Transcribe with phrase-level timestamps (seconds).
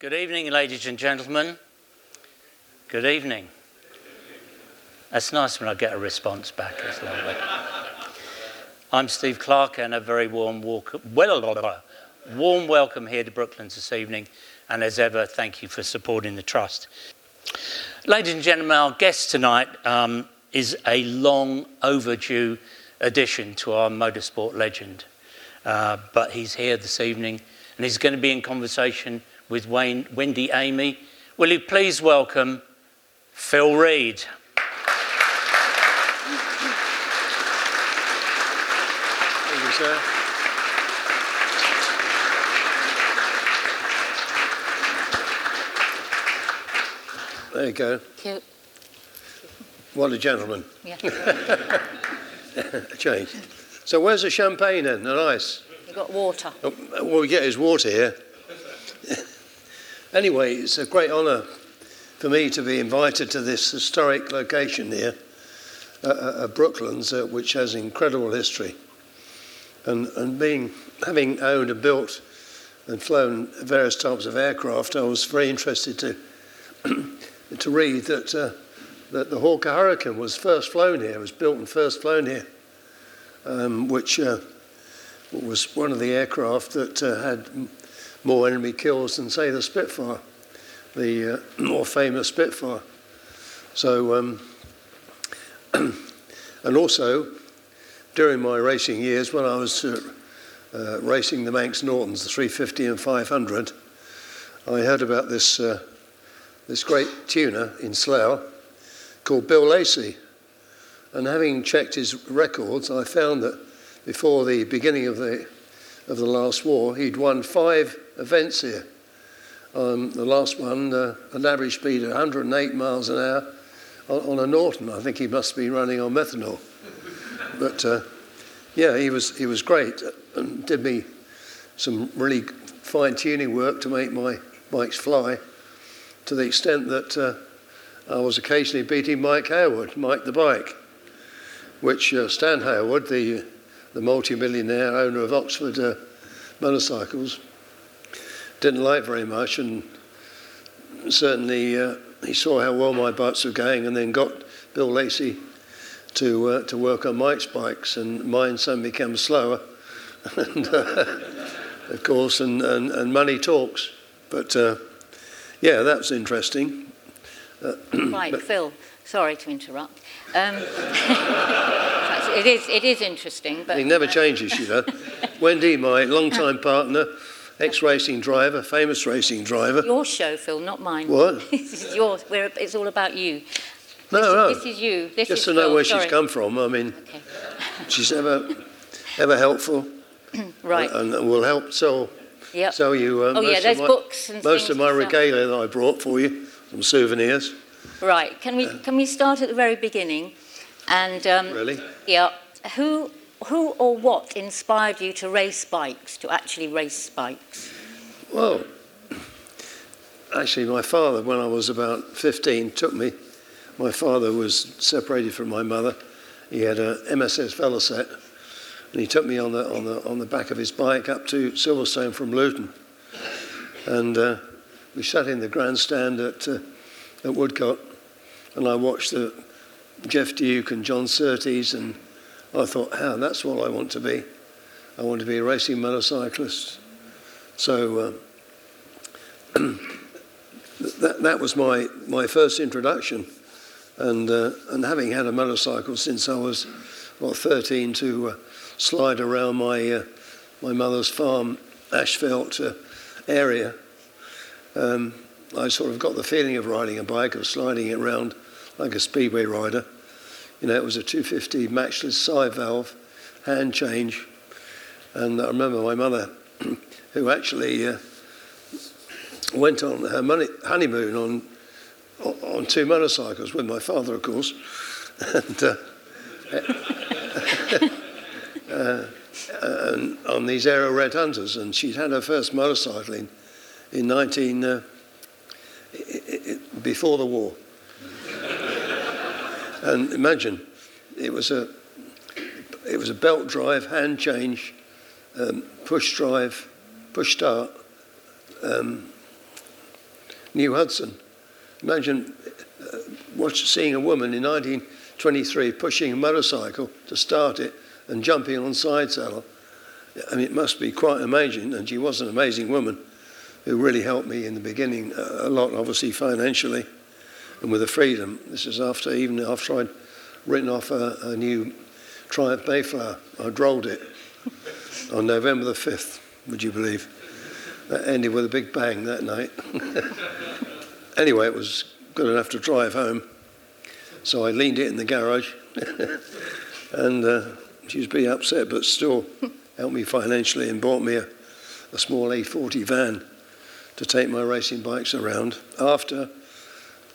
[0.00, 1.58] Good evening, ladies and gentlemen.
[2.86, 3.48] Good evening.
[5.10, 6.74] That's nice when I get a response back.
[6.84, 7.34] It's lovely.
[8.92, 11.82] I'm Steve Clark, and a very warm, walk, well,
[12.36, 14.28] warm welcome here to Brooklands this evening.
[14.68, 16.86] And as ever, thank you for supporting the Trust.
[18.06, 22.56] Ladies and gentlemen, our guest tonight um, is a long overdue
[23.00, 25.06] addition to our motorsport legend.
[25.64, 27.40] Uh, but he's here this evening,
[27.76, 30.98] and he's going to be in conversation with Wayne, Wendy Amy.
[31.36, 32.62] Will you please welcome
[33.32, 34.22] Phil Read?
[39.50, 39.98] Thank you, sir.
[47.54, 48.00] There you go.
[48.18, 48.44] Cute.
[49.94, 50.64] What a gentleman.
[50.84, 50.96] Yeah.
[52.56, 53.28] A change.
[53.84, 55.62] So where's the champagne then and ice?
[55.86, 56.52] You've got water.
[56.64, 58.14] Oh, All we get is water here.
[60.12, 61.42] Anyway, it's a great honour
[62.18, 65.14] for me to be invited to this historic location here,
[66.02, 68.74] uh, uh, Brooklands, uh, which has incredible history.
[69.84, 70.70] And, and being,
[71.06, 72.20] having owned and built
[72.88, 76.16] and flown various types of aircraft, I was very interested to,
[77.58, 78.50] to read that, uh,
[79.12, 82.46] that the Hawker Hurricane was first flown here, was built and first flown here,
[83.44, 84.38] um, which uh,
[85.32, 87.68] was one of the aircraft that uh, had
[88.28, 90.20] more enemy kills than, say, the Spitfire,
[90.94, 92.80] the uh, more famous Spitfire.
[93.74, 94.40] So, um,
[95.74, 97.26] and also
[98.14, 100.00] during my racing years, when I was uh,
[100.74, 103.72] uh, racing the Manx Nortons, the 350 and 500,
[104.66, 105.80] I heard about this uh,
[106.68, 108.42] this great tuner in Slough
[109.24, 110.16] called Bill Lacey.
[111.14, 113.58] And having checked his records, I found that
[114.04, 115.48] before the beginning of the,
[116.06, 118.86] of the last war, he'd won five events here.
[119.74, 123.54] Um, the last one, uh, an average speed of 108 miles an hour
[124.08, 124.90] on, on a Norton.
[124.90, 126.58] I think he must be running on methanol.
[127.58, 128.00] But uh,
[128.76, 130.00] yeah, he was, he was great
[130.36, 131.04] and did me
[131.76, 134.38] some really fine tuning work to make my
[134.70, 135.38] bikes fly
[136.26, 140.76] to the extent that uh, I was occasionally beating Mike Hailwood, Mike the Bike,
[141.80, 143.44] which uh, Stan Hailwood, the,
[143.94, 145.94] the multi-millionaire owner of Oxford uh,
[146.60, 147.40] motorcycles,
[148.60, 149.82] didn't like very much and
[151.08, 154.32] certainly uh, he saw how well my bikes were going and then got
[154.74, 155.36] Bill Lacey
[156.14, 159.60] to, uh, to work on Mike's bikes and mine soon became slower
[160.36, 161.20] and uh,
[161.90, 163.90] of course and, and, and money talks
[164.30, 164.76] but uh,
[165.60, 166.88] yeah that's interesting
[167.92, 168.72] Right, Phil.
[169.04, 170.00] Sorry to interrupt.
[170.34, 170.56] Um,
[172.36, 172.68] it is.
[172.68, 174.84] It is interesting, but He never changes, you know.
[175.40, 177.06] Wendy, my long-time partner,
[177.60, 179.82] ex-racing driver, famous racing driver.
[179.84, 181.08] your show, Phil, not mine.
[181.08, 181.42] What?
[181.50, 182.24] this is yours.
[182.30, 183.42] We're, it's all about you.
[184.10, 184.54] No, this, no.
[184.54, 185.10] This is you.
[185.14, 185.74] This Just is to know Phil.
[185.74, 186.02] where Sorry.
[186.02, 186.58] she's come from.
[186.58, 187.20] I mean, Okay.
[187.88, 188.48] she's ever,
[189.18, 189.86] ever helpful,
[190.62, 190.90] Right.
[190.90, 192.08] and, and will help sell,
[192.54, 192.72] Yep.
[192.74, 195.54] sell you uh, Oh, yeah, there's of my, books and most of my regalia that
[195.54, 197.52] I brought for you, some souvenirs.
[198.00, 198.40] Right.
[198.40, 200.32] Can we can we start at the very beginning?
[200.88, 201.78] And um, Really?
[202.06, 202.30] yeah,
[202.76, 203.10] who
[203.46, 206.16] who or what inspired you to race bikes?
[206.18, 207.72] To actually race bikes?
[208.32, 208.64] Well,
[210.36, 213.12] actually, my father, when I was about 15, took me.
[213.78, 215.94] My father was separated from my mother.
[216.50, 218.10] He had a MSS Velocette,
[218.92, 221.26] and he took me on the, on the, on the back of his bike up
[221.28, 222.72] to Silverstone from Luton.
[223.86, 224.36] And uh,
[224.96, 226.58] we sat in the grandstand at, uh,
[227.24, 227.78] at Woodcote,
[228.56, 229.32] and I watched the
[230.06, 231.94] Geoff Duke and John Surtees, and
[232.54, 234.24] I thought, ah, that's what I want to be.
[234.96, 236.78] I want to be a racing motorcyclist.
[237.56, 237.98] So
[239.54, 239.58] uh,
[241.00, 243.26] that, that was my, my first introduction.
[243.96, 246.66] And, uh, and having had a motorcycle since I was
[247.20, 248.34] well, 13 to uh,
[248.76, 250.04] slide around my, uh,
[250.62, 251.58] my mother's farm,
[251.90, 252.74] Ashfelt uh,
[253.26, 253.74] area,
[254.76, 255.14] um,
[255.56, 258.34] I sort of got the feeling of riding a bike, of sliding it around
[258.78, 259.84] like a speedway rider.
[260.60, 262.94] You know, it was a 250 matchless side valve,
[263.46, 264.26] hand change.
[265.14, 266.30] And I remember my mother,
[267.12, 267.98] who actually uh,
[269.54, 271.42] went on her money, honeymoon on,
[272.42, 274.52] on two motorcycles with my father, of course.
[275.20, 275.74] And, uh,
[278.72, 279.04] uh,
[279.60, 281.56] and on these Ariel Red Hunters.
[281.56, 283.28] And she'd had her first motorcycle in,
[283.90, 284.82] in 19, uh,
[286.82, 287.52] before the war.
[289.82, 290.60] And imagine,
[291.16, 291.68] it was a,
[292.88, 294.74] it was a belt drive, hand change,
[295.38, 296.68] um, push drive,
[297.12, 297.70] push start,
[298.62, 299.10] um,
[300.54, 301.14] New Hudson.
[301.82, 302.32] Imagine
[302.80, 302.98] uh,
[303.36, 307.74] watch, seeing a woman in 1923 pushing a motorcycle to start it
[308.08, 309.44] and jumping on side saddle.
[310.30, 312.98] I mean, it must be quite amazing, and she was an amazing woman
[313.64, 316.86] who really helped me in the beginning uh, a lot, obviously financially,
[317.60, 318.38] and with the freedom.
[318.46, 319.88] This is after even after I'd
[320.46, 321.72] written off a, a new
[322.28, 323.18] Triumph Mayflower.
[323.42, 324.00] I'd rolled it
[325.12, 327.14] on November the 5th, would you believe?
[327.88, 329.50] That ended with a big bang that night.
[331.16, 331.84] anyway, it was
[332.14, 333.22] good enough to drive home.
[334.24, 335.54] So I leaned it in the garage,
[336.92, 337.48] and uh,
[337.86, 339.24] she was pretty upset, but still
[339.76, 341.26] helped me financially and bought me a,
[341.92, 343.24] a small A40 van
[343.96, 345.56] to take my racing bikes around.
[345.80, 346.28] After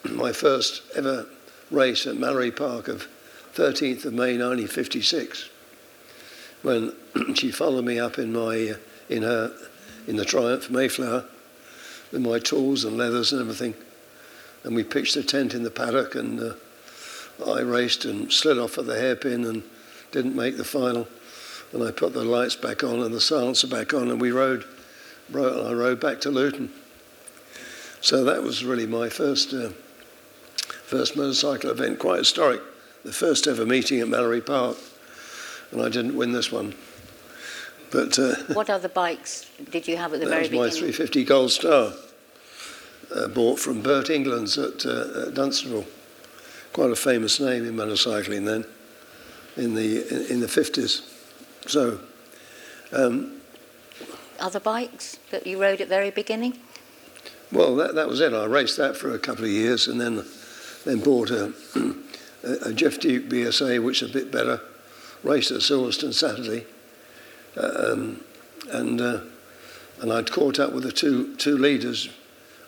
[0.11, 1.25] my first ever
[1.71, 3.07] race at Mallory Park of
[3.55, 5.50] 13th of May 1956,
[6.61, 6.94] when
[7.35, 8.77] she followed me up in my uh,
[9.09, 9.53] in her
[10.07, 11.25] in the Triumph Mayflower
[12.11, 13.73] with my tools and leathers and everything,
[14.63, 16.53] and we pitched a tent in the paddock, and uh,
[17.45, 19.63] I raced and slid off at the hairpin and
[20.11, 21.07] didn't make the final,
[21.71, 24.65] and I put the lights back on and the silencer back on, and we rode.
[25.31, 26.71] rode I rode back to Luton.
[28.01, 29.69] So that was really my first uh,
[30.85, 32.62] first motorcycle event, quite historic.
[33.03, 34.77] The first ever meeting at Mallory Park
[35.74, 36.75] and I didn't win this one.
[37.91, 40.62] But uh, what other bikes did you have at the very beginning?
[40.62, 41.94] That was my 350 Gold Star,
[43.13, 45.85] uh, bought from Bert Englands at, uh, at Dunstable.
[46.71, 48.65] Quite a famous name in motorcycling then,
[49.57, 51.09] in the in, in the 50s.
[51.68, 52.00] So.
[52.91, 53.41] Um,
[54.39, 56.59] other bikes that you rode at the very beginning?
[57.51, 58.33] Well, that, that was it.
[58.33, 60.25] I raced that for a couple of years, and then
[60.85, 61.53] then bought a,
[62.44, 64.62] a Geoff Duke BSA, which is a bit better
[65.24, 66.65] raced at Silverstone Saturday,
[67.57, 68.21] um,
[68.71, 69.21] and uh,
[70.01, 72.09] and I'd caught up with the two two leaders,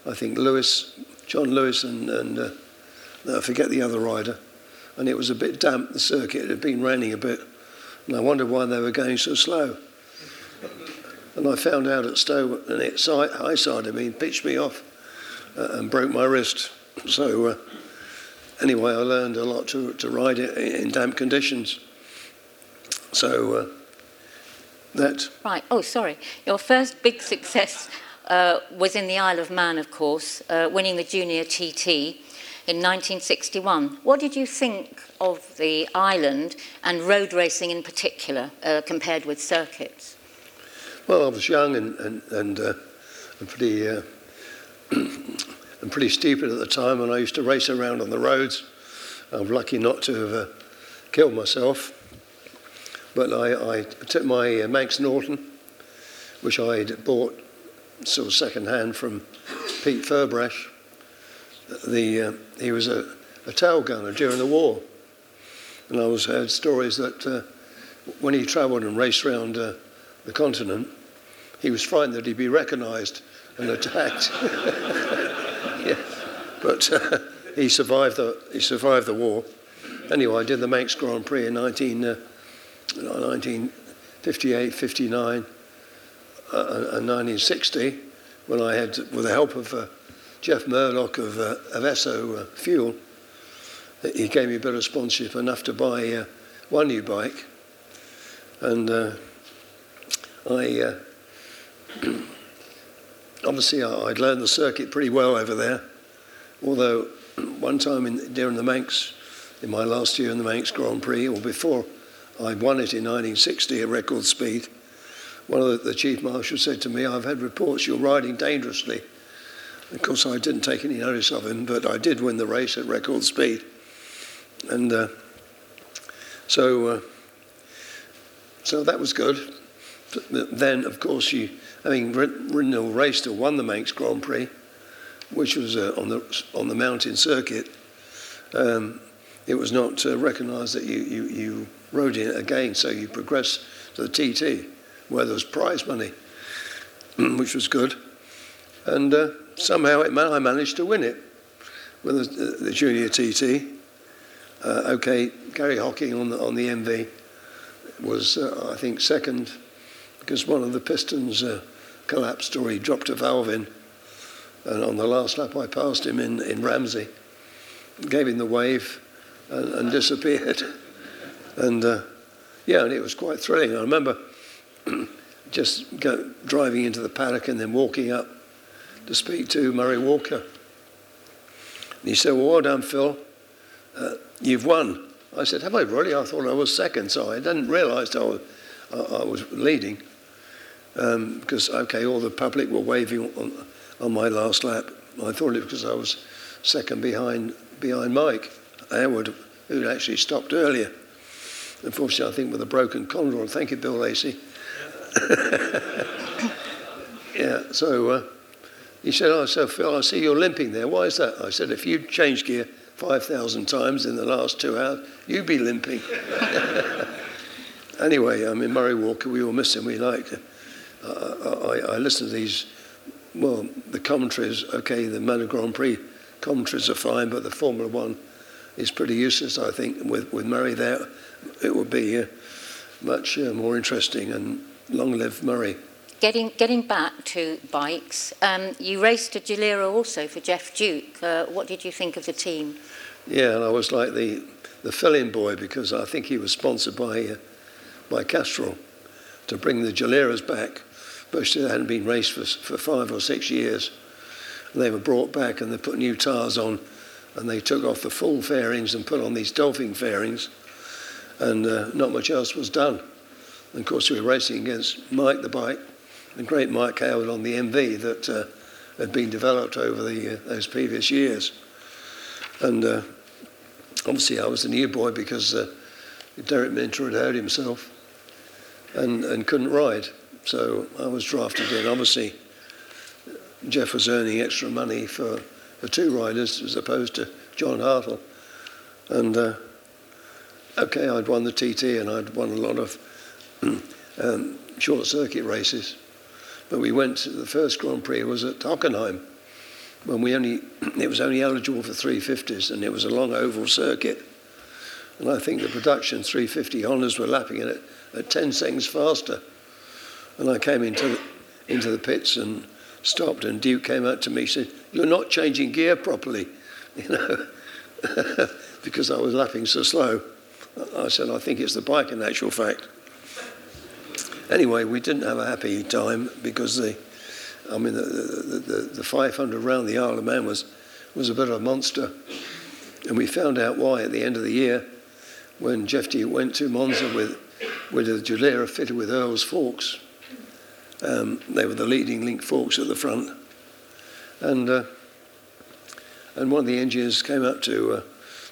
[0.06, 0.98] I think Lewis,
[1.28, 2.50] John Lewis, and and uh,
[3.30, 4.40] I forget the other rider,
[4.98, 5.92] and it was a bit damp.
[5.92, 7.42] The circuit it had been raining a bit,
[8.08, 9.78] and I wondered why they were going so slow.
[11.36, 14.82] And I found out at Stowe, and it high sided me and pitched me off,
[15.58, 16.72] uh, and broke my wrist.
[17.08, 17.58] So.
[18.62, 21.80] Anyway, I learned a lot to, to ride it in damp conditions.
[23.12, 23.66] So uh,
[24.96, 25.30] that.
[25.44, 25.64] Right.
[25.70, 26.18] Oh, sorry.
[26.46, 27.90] Your first big success
[28.28, 31.88] uh, was in the Isle of Man, of course, uh, winning the Junior TT
[32.68, 34.00] in 1961.
[34.04, 39.42] What did you think of the island and road racing in particular uh, compared with
[39.42, 40.16] circuits?
[41.08, 42.74] Well, I was young and and and, uh,
[43.40, 44.02] and pretty uh,
[45.86, 48.64] and pretty stupid at the time, and I used to race around on the roads.
[49.32, 50.50] I'm lucky not to have
[51.12, 51.92] killed myself.
[53.14, 55.38] But I, I took my uh, Manx Norton,
[56.42, 57.40] which I'd bought
[58.04, 59.20] sort of second hand from
[59.84, 60.70] Pete Furbrash.
[61.88, 63.14] The, uh, he was a,
[63.46, 64.82] a tail gunner during the war.
[65.90, 67.42] And I was heard stories that uh,
[68.22, 69.74] when he travelled and raced around uh,
[70.26, 70.88] the continent,
[71.62, 73.22] he was frightened that he'd be recognised
[73.60, 74.32] and attacked.
[76.62, 77.20] But uh,
[77.56, 79.44] he survived the he survived the war.
[80.12, 82.06] Anyway, I did the Manx Grand Prix in 19.
[82.06, 82.16] Uh,
[82.94, 85.46] 1958, 59,
[86.54, 86.58] uh,
[86.94, 88.00] and 1960,
[88.48, 89.88] when I had, with the help of uh,
[90.42, 92.96] Jeff Murdoch of, uh, of Esso uh, Fuel,
[94.16, 96.26] he gave me a bit of sponsorship enough to buy
[96.70, 97.46] one new bike.
[98.62, 99.16] And I,
[103.44, 105.82] obviously, I'd learned the circuit pretty well over there.
[106.66, 107.04] Although,
[107.60, 109.14] one time in, during the Manx,
[109.62, 111.86] in my last year in the Manx Grand Prix, or before
[112.40, 114.68] I won it in 1960 at record speed.
[115.48, 119.02] One of the, the chief marshals said to me, I've had reports you're riding dangerously.
[119.92, 122.78] Of course, I didn't take any notice of him, but I did win the race
[122.78, 123.64] at record speed.
[124.70, 125.08] And uh,
[126.48, 127.02] so, uh,
[128.64, 129.54] so that was good.
[130.32, 131.52] But then, of course, you,
[131.84, 134.50] having ridden or raced or won the Manx Grand Prix,
[135.34, 137.70] which was uh, on the on the mountain circuit,
[138.54, 139.00] um,
[139.48, 143.08] it was not uh, recognised that you, you, you rode in it again, so you
[143.08, 143.62] progressed
[143.96, 144.68] to the TT,
[145.10, 146.12] where there was prize money,
[147.18, 147.96] which was good.
[148.86, 151.18] And uh, somehow it, I managed to win it
[152.04, 153.68] with the, the junior TT.
[154.64, 157.08] Uh, okay, Gary Hocking on the, on the MV
[158.04, 159.52] was, uh, I think, second
[160.20, 161.62] because one of the pistons uh,
[162.08, 163.68] collapsed or he dropped a valve in.
[164.66, 167.08] And on the last lap, I passed him in, in Ramsey,
[168.10, 169.00] gave him the wave,
[169.50, 170.62] and, and disappeared.
[171.58, 172.02] And uh,
[172.66, 173.78] yeah, and it was quite thrilling.
[173.78, 174.18] I remember
[175.52, 178.28] just go, driving into the paddock and then walking up
[179.08, 180.44] to speak to Murray Walker
[182.02, 183.18] And he said, Well, well done, Phil.
[183.96, 185.08] Uh, you've won.
[185.38, 186.14] I said, Have I really?
[186.14, 188.42] I thought I was second, so I didn't realise I was,
[188.94, 190.02] I, I was leading.
[190.98, 193.52] Um, because, okay, all the public were waving on,
[194.00, 194.86] on my last lap.
[195.24, 196.26] I thought it was because I was
[196.64, 198.52] second behind, behind Mike
[198.90, 199.34] Hailwood,
[199.68, 200.92] who'd actually stopped earlier.
[201.84, 203.48] Unfortunately, I think with a broken condyle.
[203.48, 204.38] Thank you, Bill Lacey.
[207.36, 208.24] yeah, so uh,
[209.04, 210.88] he said, Oh, so Phil, I see you're limping there.
[210.88, 211.36] Why is that?
[211.42, 215.60] I said, If you'd changed gear 5,000 times in the last two hours, you'd be
[215.60, 216.02] limping.
[218.02, 219.86] anyway, I mean, Murray Walker, we all miss him.
[219.86, 220.34] We liked.
[221.04, 222.66] Uh, I, I listened to these,
[223.36, 225.98] well, the commentaries, okay, the Manor Grand Prix
[226.42, 228.18] commentaries are fine, but the Formula One
[228.78, 230.04] is pretty useless, I think.
[230.04, 231.08] With, with Murray there,
[231.64, 232.26] it would be uh,
[233.02, 235.76] much uh, more interesting and long live Murray.
[236.22, 241.22] Getting, getting back to bikes, um, you raced a Gilera also for Geoff Duke.
[241.22, 242.78] Uh, what did you think of the team?
[243.28, 244.44] Yeah, and I was like the,
[244.84, 247.36] the fill-in boy because I think he was sponsored by, uh,
[248.10, 248.78] by Castrol
[249.48, 250.82] to bring the Gileras back.
[251.36, 253.92] But they hadn't been raced for, for five or six years.
[254.72, 256.80] And they were brought back and they put new tyres on
[257.36, 260.48] and they took off the full fairings and put on these dolphin fairings
[261.40, 263.02] and uh, not much else was done.
[263.74, 265.80] And of course, we were racing against Mike the bike,
[266.38, 268.46] the great Mike Hailwood on the MV that uh,
[268.98, 271.52] had been developed over the, uh, those previous years.
[272.62, 273.02] And uh,
[274.06, 275.70] obviously, I was the new boy because uh,
[276.46, 277.92] Derek Minter had hurt himself
[278.94, 280.08] and, and couldn't ride.
[280.46, 281.88] So I was drafted in.
[281.88, 282.34] Obviously,
[283.68, 285.40] Geoff was earning extra money for,
[285.80, 288.20] for two riders as opposed to John Hartle.
[289.10, 289.54] And uh,
[290.78, 292.98] okay, I'd won the TT and I'd won a lot of
[294.22, 295.96] um, short circuit races.
[296.70, 299.22] But we went to the first Grand Prix was at Hockenheim
[300.06, 300.62] when we only
[301.00, 304.22] it was only eligible for 350s and it was a long oval circuit.
[305.18, 307.82] And I think the production 350 Hondas were lapping it
[308.14, 309.42] at 10 seconds faster.
[310.38, 311.20] And I came into the,
[311.68, 312.66] into the pits and
[313.04, 316.48] stopped, and Duke came out to me and said, You're not changing gear properly,
[316.96, 317.48] you know,
[318.84, 320.22] because I was lapping so slow.
[320.98, 322.88] I said, I think it's the bike in actual fact.
[324.50, 326.98] Anyway, we didn't have a happy time because the,
[327.72, 330.66] I mean, the, the, the, the 500 round the Isle of Man was,
[331.16, 332.12] was a bit of a monster.
[333.08, 334.86] And we found out why at the end of the year
[335.60, 337.38] when Geoff Duke went to Monza with,
[337.92, 340.00] with a Gilera fitted with Earles forks.
[341.06, 343.30] Um, they were the leading link forks at the front.
[344.42, 344.84] And, uh,
[346.36, 348.02] and one of the engineers came up to, uh,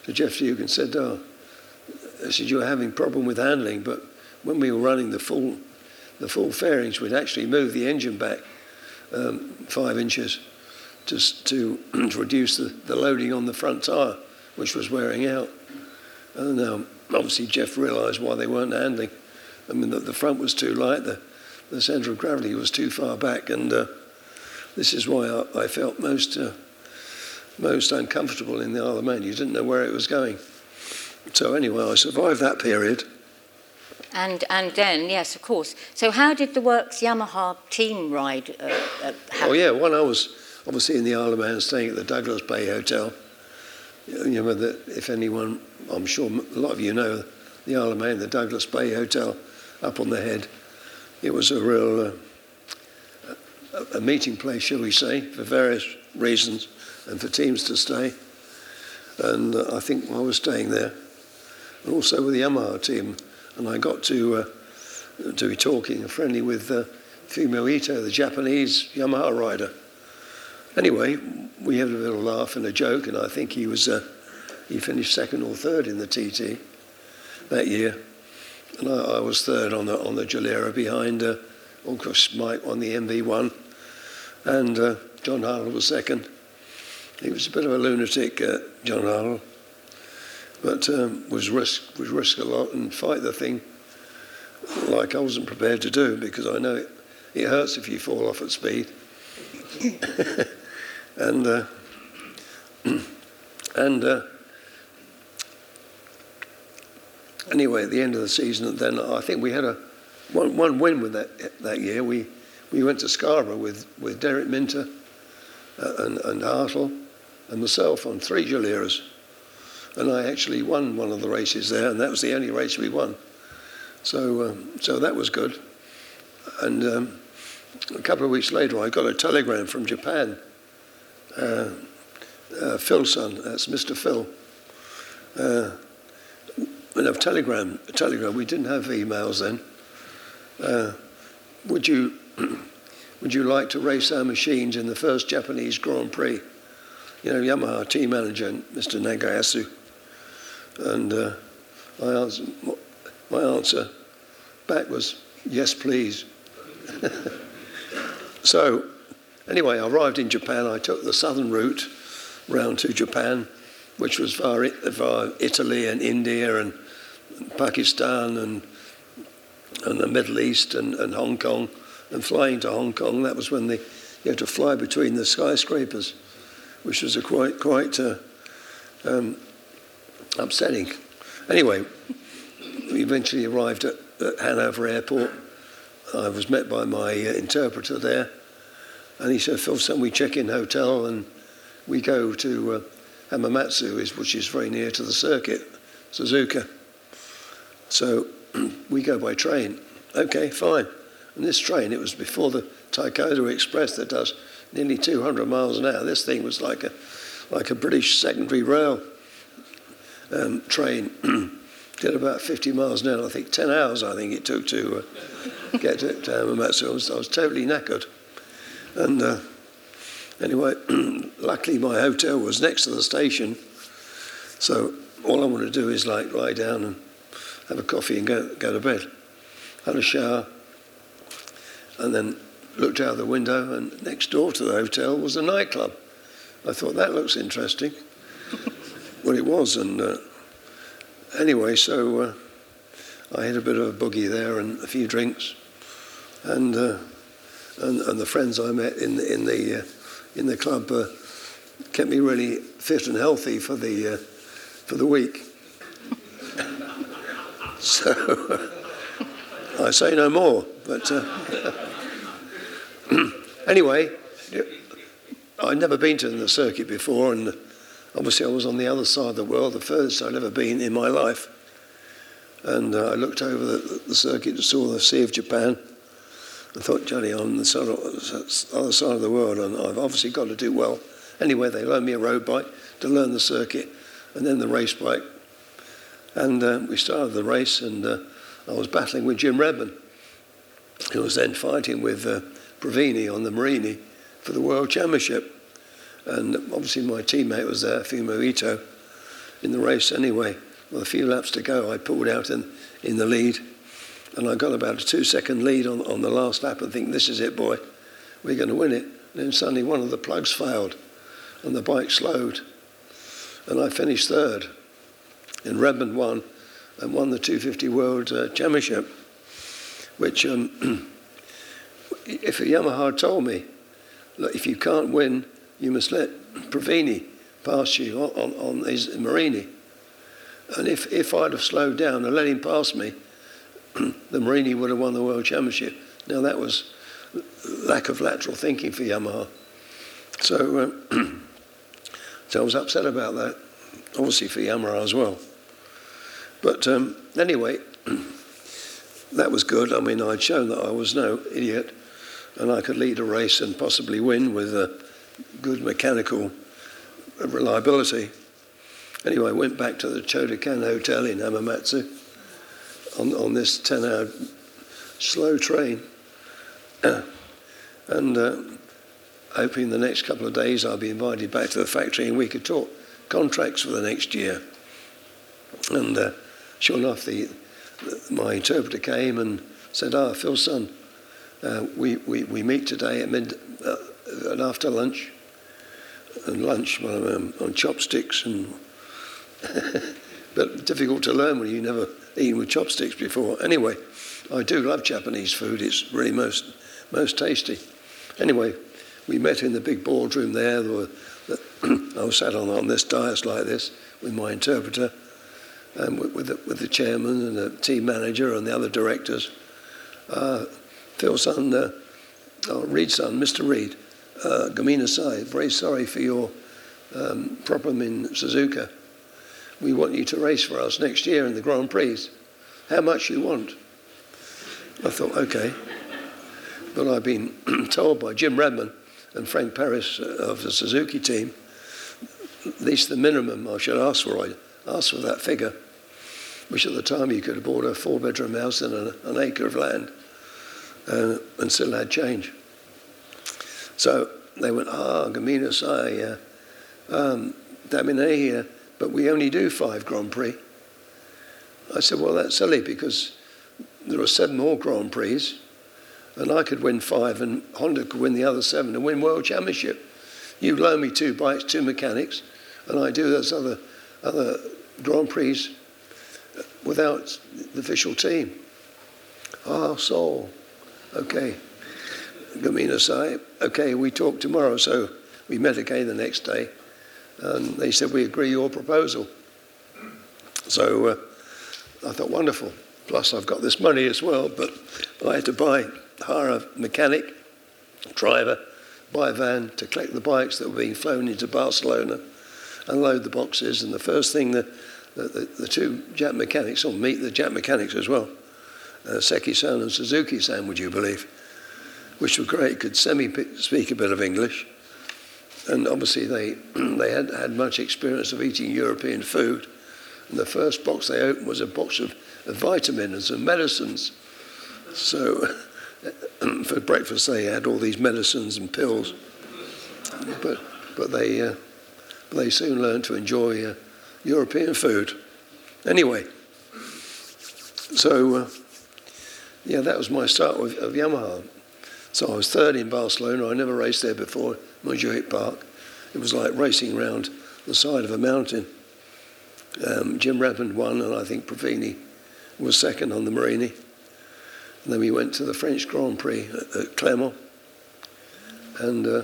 [0.04, 1.20] to Geoff Duke and said, oh,
[2.26, 4.02] I said, you're having problem with handling, but
[4.44, 5.58] when we were running the full,
[6.20, 8.40] the full fairings, we'd actually move the engine back
[9.14, 10.40] um, five inches
[11.08, 11.78] to, to,
[12.10, 14.18] to reduce the, the loading on the front tyre,
[14.56, 15.50] which was wearing out.
[16.36, 19.10] And um, obviously Geoff realised why they weren't handling.
[19.70, 21.20] I mean, the, the front was too light, the,
[21.70, 23.86] the centre of gravity was too far back, and uh,
[24.76, 26.52] this is why I, I felt most, uh,
[27.60, 29.24] most uncomfortable in the Isle of Man.
[29.24, 30.38] You didn't know where it was going.
[31.34, 33.04] So anyway, I survived that period.
[34.14, 35.76] And, and then, yes, of course.
[35.96, 38.56] So how did the Works Yamaha team ride?
[38.60, 40.36] Uh, uh, oh, yeah, when I was
[40.68, 43.12] obviously in the Isle of Man staying at the Douglas Bay Hotel,
[44.08, 47.24] you know, that if anyone, I'm sure a lot of you know,
[47.66, 49.36] the Isle of Man, the Douglas Bay Hotel
[49.82, 50.48] up on the head,
[51.24, 52.12] it was a real uh,
[53.96, 56.68] a meeting place, shall we say, for various reasons
[57.08, 58.14] and for teams to stay.
[59.18, 60.94] And uh, I think I was staying there
[61.84, 63.18] and also with the Yamaha team.
[63.58, 66.84] And I got to, uh, to be talking and friendly with uh,
[67.28, 69.72] Fumio Ito, the Japanese Yamaha rider.
[70.76, 71.18] Anyway,
[71.62, 74.04] we had a little laugh and a joke, and I think he was uh,
[74.68, 76.60] he finished second or third in the TT
[77.50, 78.02] that year,
[78.80, 81.36] and I, I was third on the on the Gilera behind, uh,
[81.88, 83.54] of course, Mike on the MV1,
[84.46, 86.28] and uh, John Hartle was second.
[87.22, 89.42] He was a bit of a lunatic, uh, John Hartle
[90.64, 93.62] but um, was risk was risk a lot and fight the thing
[94.88, 96.90] like I wasn't prepared to do because I know it,
[97.34, 98.88] it hurts if you fall off at speed.
[101.18, 101.66] and uh,
[103.76, 104.22] and uh,
[107.52, 109.78] anyway, at the end of the season, then I think we had a
[110.32, 112.04] one, one win with that that year.
[112.04, 112.28] We
[112.72, 114.88] we went to Scarborough with, with Derek Minter
[115.78, 116.92] uh, and, and Hartle
[117.50, 119.02] and myself on three Gileras
[119.96, 122.78] and I actually won one of the races there, and that was the only race
[122.78, 123.16] we won.
[124.02, 125.60] So, um, so that was good.
[126.62, 127.20] And um,
[127.96, 130.38] a couple of weeks later, I got a telegram from Japan.
[131.38, 131.70] Uh,
[132.60, 133.96] uh, Phil's son, that's Mr.
[133.96, 134.28] Phil,
[136.96, 138.36] and a telegram, telegram.
[138.36, 139.60] We didn't have emails then.
[140.64, 140.94] Uh,
[141.66, 142.14] would you
[143.22, 146.40] would you like to race our machines in the first Japanese Grand Prix?
[147.24, 149.00] You know, Yamaha team manager, Mr.
[149.00, 149.70] Nagayasu.
[150.80, 151.34] And uh,
[152.02, 152.50] I answered,
[153.30, 153.90] my answer
[154.68, 156.26] back was, yes, please.
[158.44, 158.84] so,
[159.48, 160.68] anyway, I arrived in Japan.
[160.68, 161.88] I took the southern route
[162.50, 163.48] round to Japan,
[163.98, 166.74] which was via, via Italy and India and
[167.58, 168.62] Pakistan and,
[169.86, 171.70] and the Middle East and, and Hong Kong.
[172.12, 173.78] And flying to Hong Kong, that was when the,
[174.24, 176.14] you had to fly between the skyscrapers,
[176.84, 178.16] which was a quite, quite uh,
[179.04, 179.38] um,
[180.38, 180.92] upsetting.
[181.50, 181.84] Anyway,
[182.92, 185.32] we eventually arrived at, at Haneda Airport.
[186.14, 188.30] I was met by my uh, interpreter there,
[189.20, 191.26] and he said, Phil, son, we check in hotel and
[191.88, 192.82] we go to uh,
[193.32, 195.62] Hamamatsu, which is very near to the circuit,
[196.12, 196.68] Suzuka.
[197.94, 198.26] So
[198.90, 199.80] we go by train.
[200.16, 200.88] Okay, fine.
[201.36, 204.34] And this train, it was before the Tokaido Express that does
[204.72, 206.04] nearly 200 miles an hour.
[206.04, 206.92] This thing was like a,
[207.52, 209.00] like a British secondary rail
[210.32, 211.12] um, train.
[212.00, 213.28] Did about 50 miles an hour.
[213.28, 216.90] I think 10 hours, I think it took to uh, get to, Hamamatsu.
[216.90, 218.06] I was, I was totally knackered.
[218.96, 219.40] And uh,
[220.42, 220.74] anyway,
[221.38, 223.56] luckily my hotel was next to the station.
[224.58, 226.96] So all I want to do is like lie down and
[227.70, 229.10] have a coffee and go, go to bed.
[229.86, 230.48] Had a shower
[232.00, 232.38] and then
[232.78, 235.94] looked out the window and next door to the hotel was a nightclub.
[236.68, 237.94] I thought that looks interesting.
[239.24, 239.76] well, it was.
[239.76, 240.18] And uh,
[241.40, 242.34] anyway, so uh,
[243.36, 245.56] I had a bit of a boogie there and a few drinks.
[246.44, 246.98] And, uh,
[247.82, 249.86] and, and, the friends I met in in the, uh,
[250.36, 251.06] in the club uh,
[251.94, 255.53] kept me really fit and healthy for the, uh, for the week.
[257.84, 258.70] So
[259.78, 260.66] I say no more.
[260.86, 261.72] But uh,
[263.68, 264.10] anyway,
[265.62, 267.54] I'd never been to the circuit before, and
[268.16, 270.80] obviously I was on the other side of the world, the furthest I'd ever been
[270.80, 271.50] in my life.
[272.64, 275.78] And uh, I looked over the, the, circuit and saw the Sea of Japan.
[276.78, 280.56] I thought, Johnny, I'm the other side of the world, and I've obviously got to
[280.56, 281.02] do well.
[281.42, 282.66] Anyway, they loaned me a road bike
[283.02, 283.90] to learn the circuit,
[284.36, 285.24] and then the race bike.
[286.36, 288.18] And uh, we started the race, and uh,
[288.68, 289.94] I was battling with Jim Redman,
[291.12, 292.42] who was then fighting with uh,
[292.80, 294.00] Provini on the Morini
[294.42, 295.56] for the World Championship.
[296.26, 298.80] And obviously, my teammate was there, Fumio Ito,
[299.62, 300.56] in the race anyway.
[300.92, 302.70] With a few laps to go, I pulled out in,
[303.04, 303.60] in the lead,
[304.36, 307.12] and I got about a two second lead on, on the last lap and think,
[307.12, 307.78] this is it, boy,
[308.44, 309.04] we're going to win it.
[309.04, 310.96] And then suddenly one of the plugs failed,
[311.64, 312.62] and the bike slowed,
[313.68, 314.68] and I finished third
[315.66, 316.44] in Redman won
[317.00, 319.10] and won the 250 World uh, Championship,
[320.18, 320.70] which um,
[322.26, 323.66] if a Yamaha told me,
[324.38, 325.46] look, if you can't win,
[325.80, 326.30] you must let
[326.70, 327.26] Provini
[327.64, 329.68] pass you on, on, on his Morini.
[330.78, 333.14] And if, if I'd have slowed down and let him pass me,
[333.94, 335.96] the Morini would have won the World Championship.
[336.28, 336.94] Now that was
[337.86, 339.48] lack of lateral thinking for Yamaha.
[340.40, 340.78] So,
[341.12, 341.16] uh,
[342.48, 343.58] so I was upset about that,
[344.18, 345.38] obviously for Yamaha as well.
[346.64, 347.78] But um, anyway,
[349.34, 349.94] that was good.
[349.94, 351.94] I mean, I'd shown that I was no idiot
[352.58, 355.04] and I could lead a race and possibly win with a
[355.62, 356.52] good mechanical
[357.40, 358.32] reliability.
[359.26, 362.10] Anyway, I went back to the Chodokan Hotel in Hamamatsu
[363.20, 364.28] on, on this 10 hour
[365.20, 366.02] slow train.
[368.08, 368.56] and uh,
[369.56, 372.48] hoping the next couple of days I'll be invited back to the factory and we
[372.48, 372.90] could talk
[373.28, 374.62] contracts for the next year.
[375.92, 376.32] And uh,
[376.84, 377.50] sure enough, the,
[378.30, 379.62] my interpreter came and
[379.94, 380.90] said, Ah, Phil, son,
[381.64, 383.54] uh, we, we, we meet today at mid,
[383.86, 383.96] uh,
[384.60, 385.32] after lunch.
[386.46, 388.74] And lunch, well, um, on chopsticks, and
[390.56, 393.62] but difficult to learn when you've never eaten with chopsticks before.
[393.64, 393.96] Anyway,
[394.54, 395.82] I do love Japanese food.
[395.82, 396.66] It's really most
[397.12, 397.78] most tasty.
[398.40, 398.74] Anyway,
[399.28, 400.82] we met in the big boardroom there.
[400.82, 401.10] there were,
[402.20, 403.92] I was sat on, on this dais like this
[404.22, 405.12] with my interpreter,
[406.00, 409.52] um, with, the, with, the, chairman and the team manager and the other directors.
[410.30, 410.66] Uh,
[411.18, 411.92] Phil's son, uh,
[412.70, 413.68] oh, Read's son, Mr.
[413.68, 413.96] Reed,
[414.44, 416.50] uh, Gamina Sai, very sorry for your
[417.16, 418.90] um, problem in Suzuka.
[419.82, 422.30] We want you to race for us next year in the Grand Prix.
[422.90, 423.72] How much you want?
[425.04, 425.74] I thought, okay.
[426.96, 427.54] But I've been
[427.90, 428.92] told by Jim Redman
[429.34, 431.54] and Frank Perris uh, of the Suzuki team
[432.66, 434.48] at least the minimum I should ask for.
[434.88, 435.74] I asked for that figure,
[436.70, 439.66] which at the time you could have bought a four bedroom house and an, acre
[439.66, 440.12] of land
[441.08, 442.52] uh, and still had change.
[443.98, 447.54] So they went, ah, Gamina Sai, uh, um,
[447.90, 448.66] Damine, here,
[449.00, 450.56] but we only do five Grand Prix.
[451.96, 453.36] I said, well, that's silly because
[454.08, 455.60] there are seven more Grand Prix
[456.36, 459.46] and I could win five and Honda could win the other seven and win World
[459.46, 460.04] Championship.
[460.60, 462.42] You loan me two bikes, two mechanics,
[462.88, 463.78] and I do those other,
[464.24, 464.58] other
[465.02, 465.76] Grand Prix
[466.84, 467.40] without
[467.74, 468.52] the official team.
[469.66, 470.50] Ah, so,
[471.16, 471.56] okay.
[472.58, 474.78] Gamina say, okay, we talk tomorrow.
[474.78, 475.10] So
[475.48, 476.70] we met again the next day,
[477.42, 479.28] and they said, we agree your proposal.
[480.68, 481.16] So uh,
[482.08, 482.72] I thought, wonderful.
[483.08, 484.72] Plus, I've got this money as well, but
[485.28, 485.86] I had to buy,
[486.22, 487.26] hire a mechanic,
[488.16, 488.58] driver,
[489.12, 492.20] buy a van to collect the bikes that were being flown into Barcelona,
[492.88, 494.64] unload the boxes, and the first thing the,
[495.16, 498.28] the, the, the two Jap mechanics, or meet the Jap mechanics as well,
[499.08, 501.28] uh, Seki-san and Suzuki-san, would you believe,
[502.20, 504.66] which were great, could semi-speak a bit of English,
[505.68, 506.54] and obviously they,
[506.98, 509.68] they had had much experience of eating European food,
[510.30, 512.16] and the first box they opened was a box of,
[512.46, 514.12] of vitamins and medicines.
[514.94, 515.48] So
[516.66, 519.14] for breakfast they had all these medicines and pills,
[520.42, 520.60] but
[520.96, 521.56] but they uh,
[522.34, 523.76] they soon learned to enjoy uh,
[524.24, 525.12] European food.
[525.86, 526.26] Anyway,
[527.96, 528.50] so uh,
[529.66, 531.44] yeah, that was my start with of Yamaha.
[532.12, 533.50] So I was third in Barcelona.
[533.50, 535.66] I never raced there before, Montjuic Park.
[536.14, 537.30] It was like racing around
[537.66, 538.68] the side of a mountain.
[539.86, 541.98] Um, Jim Redman won, and I think Provini
[542.60, 543.74] was second on the Morini.
[544.84, 547.36] And then we went to the French Grand Prix at, at Clermont,
[548.80, 549.24] and uh,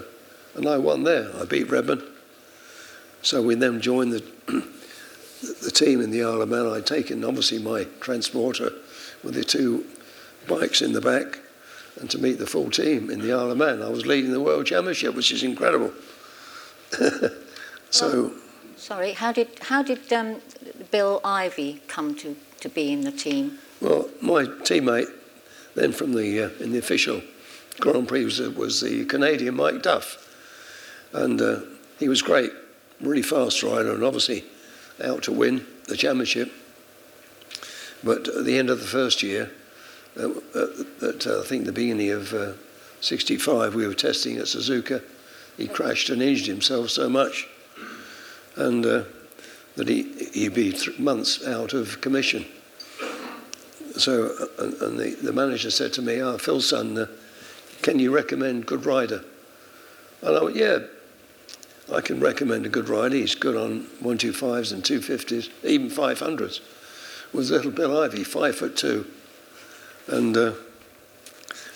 [0.56, 1.30] and I won there.
[1.40, 2.02] I beat Redman.
[3.22, 4.24] So we then joined the
[5.62, 6.68] the team in the Isle of Man.
[6.68, 8.72] I'd taken obviously my transporter
[9.24, 9.86] with the two
[10.48, 11.40] bikes in the back,
[12.00, 13.82] and to meet the full team in the Isle of Man.
[13.82, 15.94] I was leading the World Championship, which is incredible.
[17.90, 18.24] so.
[18.24, 18.32] Well,
[18.76, 20.38] sorry, how did how did um,
[20.92, 23.60] Bill Ivy come to, to be in the team?
[23.82, 25.10] Well, my teammate
[25.76, 27.22] then from the uh, in the official
[27.80, 30.28] Grand Prix was, uh, was the Canadian Mike Duff,
[31.14, 31.62] and uh,
[31.98, 32.52] he was great,
[33.02, 34.44] really fast rider, and obviously
[35.04, 36.52] out to win the championship.
[38.04, 39.52] But at the end of the first year,
[40.20, 40.30] uh,
[41.02, 42.58] at uh, I think the beginning of
[43.02, 45.02] '65, uh, we were testing at Suzuka.
[45.58, 47.48] He crashed and injured himself so much,
[48.56, 49.06] and
[49.80, 52.46] that he, he'd be th- months out of commission.
[53.96, 57.08] So, uh, and, and the, the, manager said to me, "Ah, oh, Phil, son, uh,
[57.82, 59.24] can you recommend good rider?"
[60.22, 60.80] And I went, "Yeah,
[61.92, 63.16] I can recommend a good rider.
[63.16, 66.62] He's good on 125s and 250s, even 500s."
[67.32, 69.06] Was little Bill Ivy, five foot two,
[70.08, 70.54] and uh,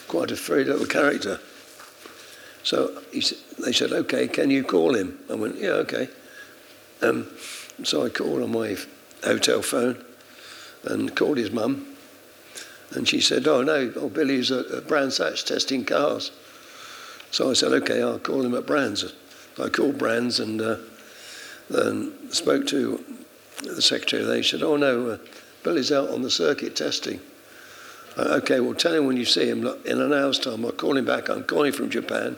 [0.08, 1.39] quite a free little character.
[2.63, 3.23] So he,
[3.60, 6.10] they said, "Okay, can you call him?" I went, "Yeah, okay."
[7.02, 7.28] Um,
[7.84, 8.78] so I called on my
[9.23, 10.04] hotel phone
[10.86, 11.93] and called his mum
[12.95, 16.32] and she said, Oh, no, oh, Billy's at, at Brands Hatch testing cars.
[17.32, 19.13] So I said, Okay, I'll call him at Brands.
[19.61, 20.77] I called Brands and uh,
[21.69, 23.03] then spoke to
[23.63, 24.23] the secretary.
[24.23, 25.17] They said, Oh, no, uh,
[25.63, 27.19] Billy's out on the circuit testing.
[28.17, 29.61] Uh, okay, well, tell him when you see him.
[29.61, 31.29] Look, in an hour's time, I'll call him back.
[31.29, 32.37] I'm calling from Japan.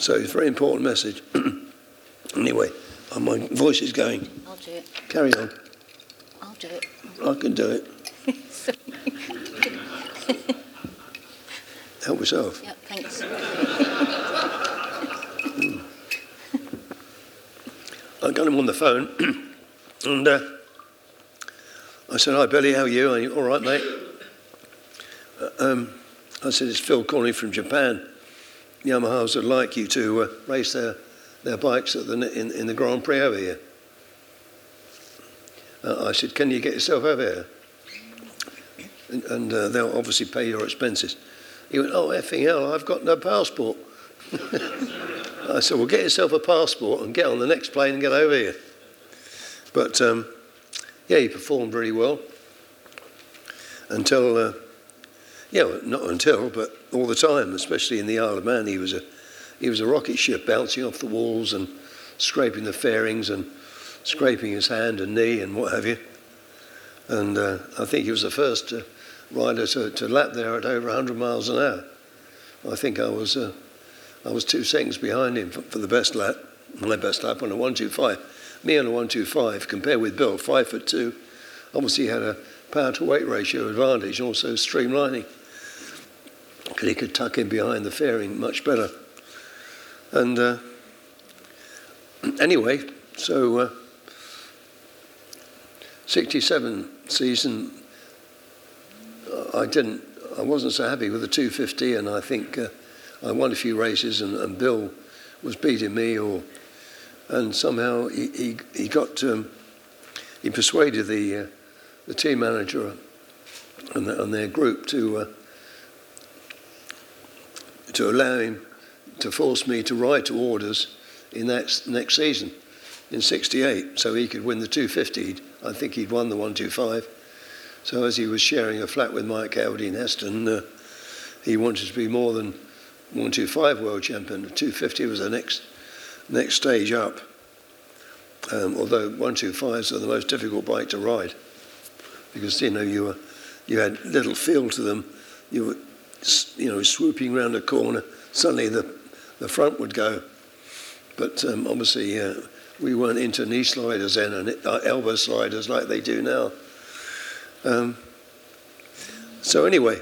[0.00, 1.22] So it's a very important message.
[2.36, 2.70] anyway,
[3.12, 4.28] uh, my voice is going.
[4.46, 4.90] I'll do it.
[5.08, 5.50] Carry on.
[6.42, 6.86] I'll do it.
[7.24, 7.86] I can do it.
[12.04, 12.60] Help yourself.
[12.62, 13.22] Yeah, thanks.
[18.26, 19.08] I got him on the phone,
[20.04, 20.40] and uh,
[22.12, 23.12] I said, "Hi, Billy, how are you?
[23.12, 23.84] Are you all right, mate?"
[25.40, 25.94] Uh, um,
[26.44, 28.04] I said, "It's Phil calling from Japan.
[28.84, 30.96] Yamahas would like you to uh, race their
[31.44, 33.60] their bikes the, in, in the Grand Prix over here."
[35.84, 37.46] Uh, I said, "Can you get yourself over here?"
[39.08, 41.14] And, and uh, they'll obviously pay your expenses.
[41.70, 43.76] He went, Oh, effing hell, I've got no passport.
[45.50, 48.12] I said, Well, get yourself a passport and get on the next plane and get
[48.12, 48.56] over here.
[49.72, 50.26] But um,
[51.08, 52.18] yeah, he performed really well
[53.88, 54.52] until, uh,
[55.50, 58.78] yeah, well, not until, but all the time, especially in the Isle of Man, he
[58.78, 59.02] was a
[59.58, 61.68] he was a rocket ship bouncing off the walls and
[62.18, 63.50] scraping the fairings and
[64.04, 65.98] scraping his hand and knee and what have you.
[67.08, 68.80] And uh, I think he was the first uh,
[69.30, 71.84] rider to, to lap there at over 100 miles an hour.
[72.70, 73.52] I think I was, uh,
[74.26, 76.34] I was two seconds behind him for, the best lap,
[76.80, 78.60] my best lap on a 125.
[78.64, 81.14] Me on a 125 compared with Bill, five foot two,
[81.72, 82.36] obviously had a
[82.72, 85.24] power to weight ratio advantage, also streamlining.
[86.64, 88.88] Because he could tuck in behind the fairing much better.
[90.10, 90.58] And uh,
[92.40, 92.80] anyway,
[93.16, 93.70] so uh,
[96.06, 97.70] 67 season,
[99.32, 100.02] uh, I didn't,
[100.36, 102.68] I wasn't so happy with the 250, and I think uh,
[103.24, 104.90] I won a few races, and, and, Bill
[105.42, 106.42] was beating me, or
[107.28, 109.48] and somehow he he, he got um,
[110.42, 111.46] he persuaded the uh,
[112.06, 112.94] the team manager
[113.94, 115.26] and, the, and their group to uh,
[117.92, 118.64] to allow him
[119.18, 120.96] to force me to ride to orders
[121.32, 122.50] in that next season
[123.10, 127.08] in 68 so he could win the 250 I think he'd won the 125
[127.82, 130.60] so as he was sharing a flat with Mike Hailwood in Heston uh,
[131.44, 132.54] he wanted to be more than
[133.10, 135.62] 125 world champion 250 was the next
[136.28, 137.20] next stage up.
[138.52, 141.34] Um, although 125s are the most difficult bike to ride
[142.32, 143.16] because you know you were
[143.66, 145.04] you had little feel to them.
[145.50, 145.76] You were
[146.56, 148.94] you know swooping around a corner suddenly the
[149.38, 150.22] the front would go.
[151.16, 152.34] But um, obviously uh,
[152.80, 156.52] we weren't into knee sliders then and uh, elbow sliders like they do now.
[157.64, 157.96] Um,
[159.42, 159.98] so anyway,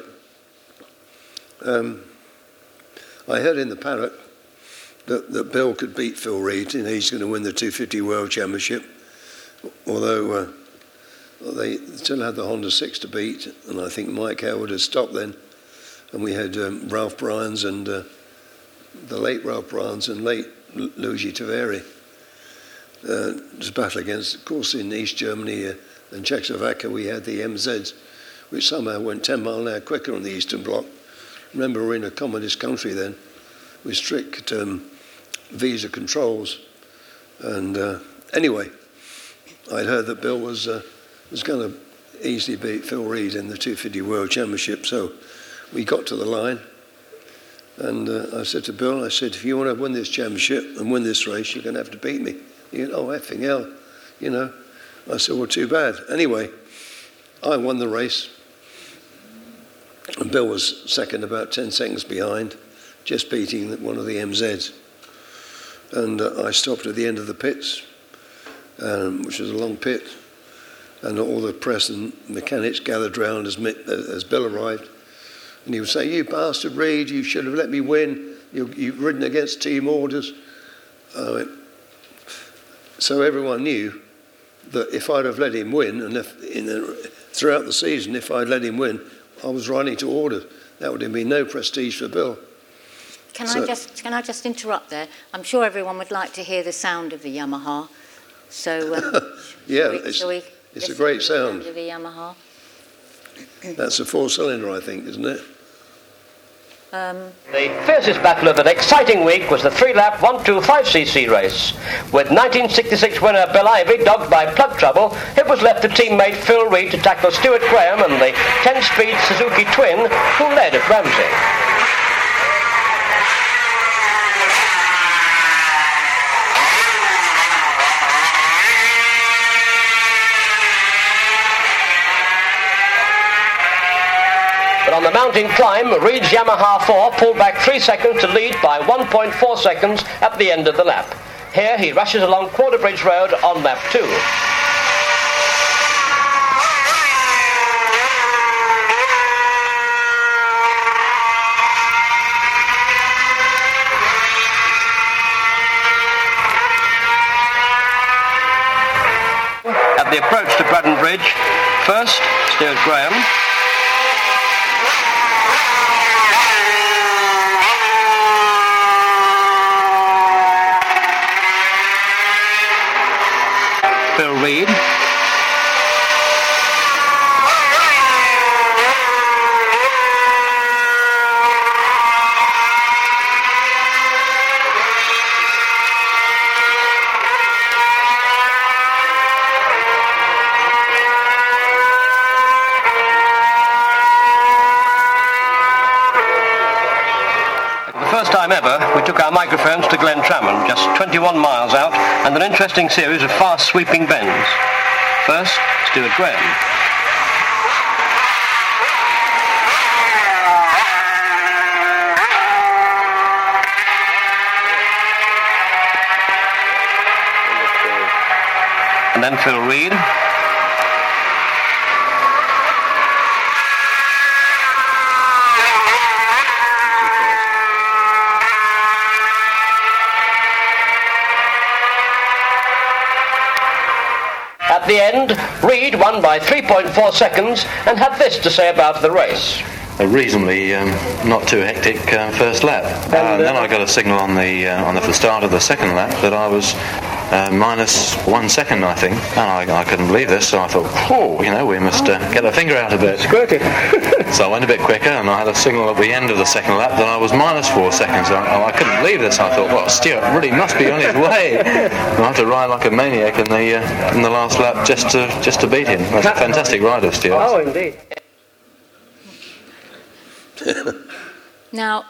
[1.64, 2.02] um,
[3.28, 4.12] I heard in the paddock
[5.06, 8.30] that, that Bill could beat Phil Read and he's going to win the 250 World
[8.30, 8.84] Championship,
[9.86, 10.48] although uh,
[11.52, 15.14] they still had the Honda 6 to beat, and I think Mike Hailwood had stopped
[15.14, 15.34] then,
[16.12, 18.02] and we had um, Ralph Bryans and uh,
[19.08, 21.82] the late Ralph Bryans and late Luigi Taveri.
[23.06, 25.74] Uh, was battle against, of course, in East Germany uh,
[26.10, 27.92] and Czechoslovakia, we had the MZs,
[28.48, 30.86] which somehow went 10 mile an hour quicker on the Eastern Bloc.
[31.54, 33.14] Remember, we're in a communist country then,
[33.84, 34.90] with strict um,
[35.50, 36.60] visa controls.
[37.40, 38.00] And uh,
[38.32, 38.68] anyway,
[39.72, 40.82] I'd heard that Bill was uh,
[41.30, 41.78] was going to
[42.26, 44.86] easily beat Phil Read in the 250 World Championship.
[44.86, 45.12] So
[45.72, 46.60] we got to the line,
[47.78, 50.64] and uh, I said to Bill, I said, if you want to win this championship
[50.78, 52.36] and win this race, you're going to have to beat me.
[52.70, 53.72] He went, oh, effing hell,
[54.20, 54.52] you know.
[55.12, 55.96] I said, well, too bad.
[56.10, 56.50] Anyway,
[57.42, 58.28] I won the race.
[60.30, 62.56] Bill was second, about 10 seconds behind,
[63.04, 64.72] just beating one of the MZs.
[65.92, 67.82] And uh, I stopped at the end of the pits,
[68.80, 70.02] um, which was a long pit.
[71.02, 74.88] And all the press and mechanics gathered round as, as Bill arrived.
[75.64, 78.36] And he would say, You bastard Read, you should have let me win.
[78.52, 80.32] You, have ridden against team orders.
[82.98, 84.00] So everyone knew
[84.70, 88.48] that if I'd have let him win, and if the, throughout the season, if I'd
[88.48, 89.00] let him win,
[89.44, 90.42] I was riding to order.
[90.78, 92.38] That would have been no prestige for Bill.
[93.34, 95.08] Can so, I just can I just interrupt there?
[95.32, 97.88] I'm sure everyone would like to hear the sound of the Yamaha.
[98.48, 99.32] So um,
[99.66, 100.22] yeah, we, it's,
[100.74, 101.62] it's a great sound.
[101.62, 102.34] Of the Yamaha.
[103.76, 105.40] That's a four-cylinder, I think, isn't it?
[106.94, 111.72] Um, the fiercest battle of an exciting week was the three-lap 125cc race.
[112.12, 116.70] With 1966 winner Bill Ivy dogged by plug trouble, it was left to teammate Phil
[116.70, 118.30] Read to tackle Stuart Graham and the
[118.62, 121.64] 10-speed Suzuki Twin, who led at Ramsey.
[134.94, 139.58] on the mountain climb, Read's Yamaha 4 pulled back 3 seconds to lead by 1.4
[139.58, 141.12] seconds at the end of the lap.
[141.52, 143.98] Here he rushes along Quarterbridge Road on lap 2.
[159.98, 161.34] At the approach to Braddon Bridge,
[161.86, 162.20] first
[162.54, 163.43] Stuart Graham,
[199.34, 201.92] microphones to Glen Tramon, just 21 miles out,
[202.24, 204.48] and an interesting series of fast-sweeping bends.
[205.26, 205.58] First,
[205.90, 206.38] Stuart Graham.
[219.14, 220.23] And then Phil Read.
[235.64, 239.62] Read won by 3.4 seconds and had this to say about the race.
[239.98, 240.88] a reasonably um,
[241.26, 242.84] not too hectic uh, first lap.
[243.10, 245.60] Uh, and then I got a signal on the uh, on the start of the
[245.60, 246.74] second lap that I was
[247.32, 250.48] uh, minus one second, I think, and I, I couldn't believe this.
[250.48, 253.18] So I thought, oh, you know, we must uh, get our finger out a bit.
[254.34, 256.38] so I went a bit quicker, and I had a signal at the end of
[256.38, 258.30] the second lap that I was minus four seconds.
[258.30, 259.38] I, I couldn't believe this.
[259.38, 261.60] I thought, well, Stuart really must be on his way.
[261.60, 265.10] I had to ride like a maniac in the uh, in the last lap just
[265.10, 266.00] to just to beat him.
[266.00, 267.38] That's a fantastic rider, of Stuart.
[267.38, 267.98] Oh, indeed.
[271.72, 272.04] Now,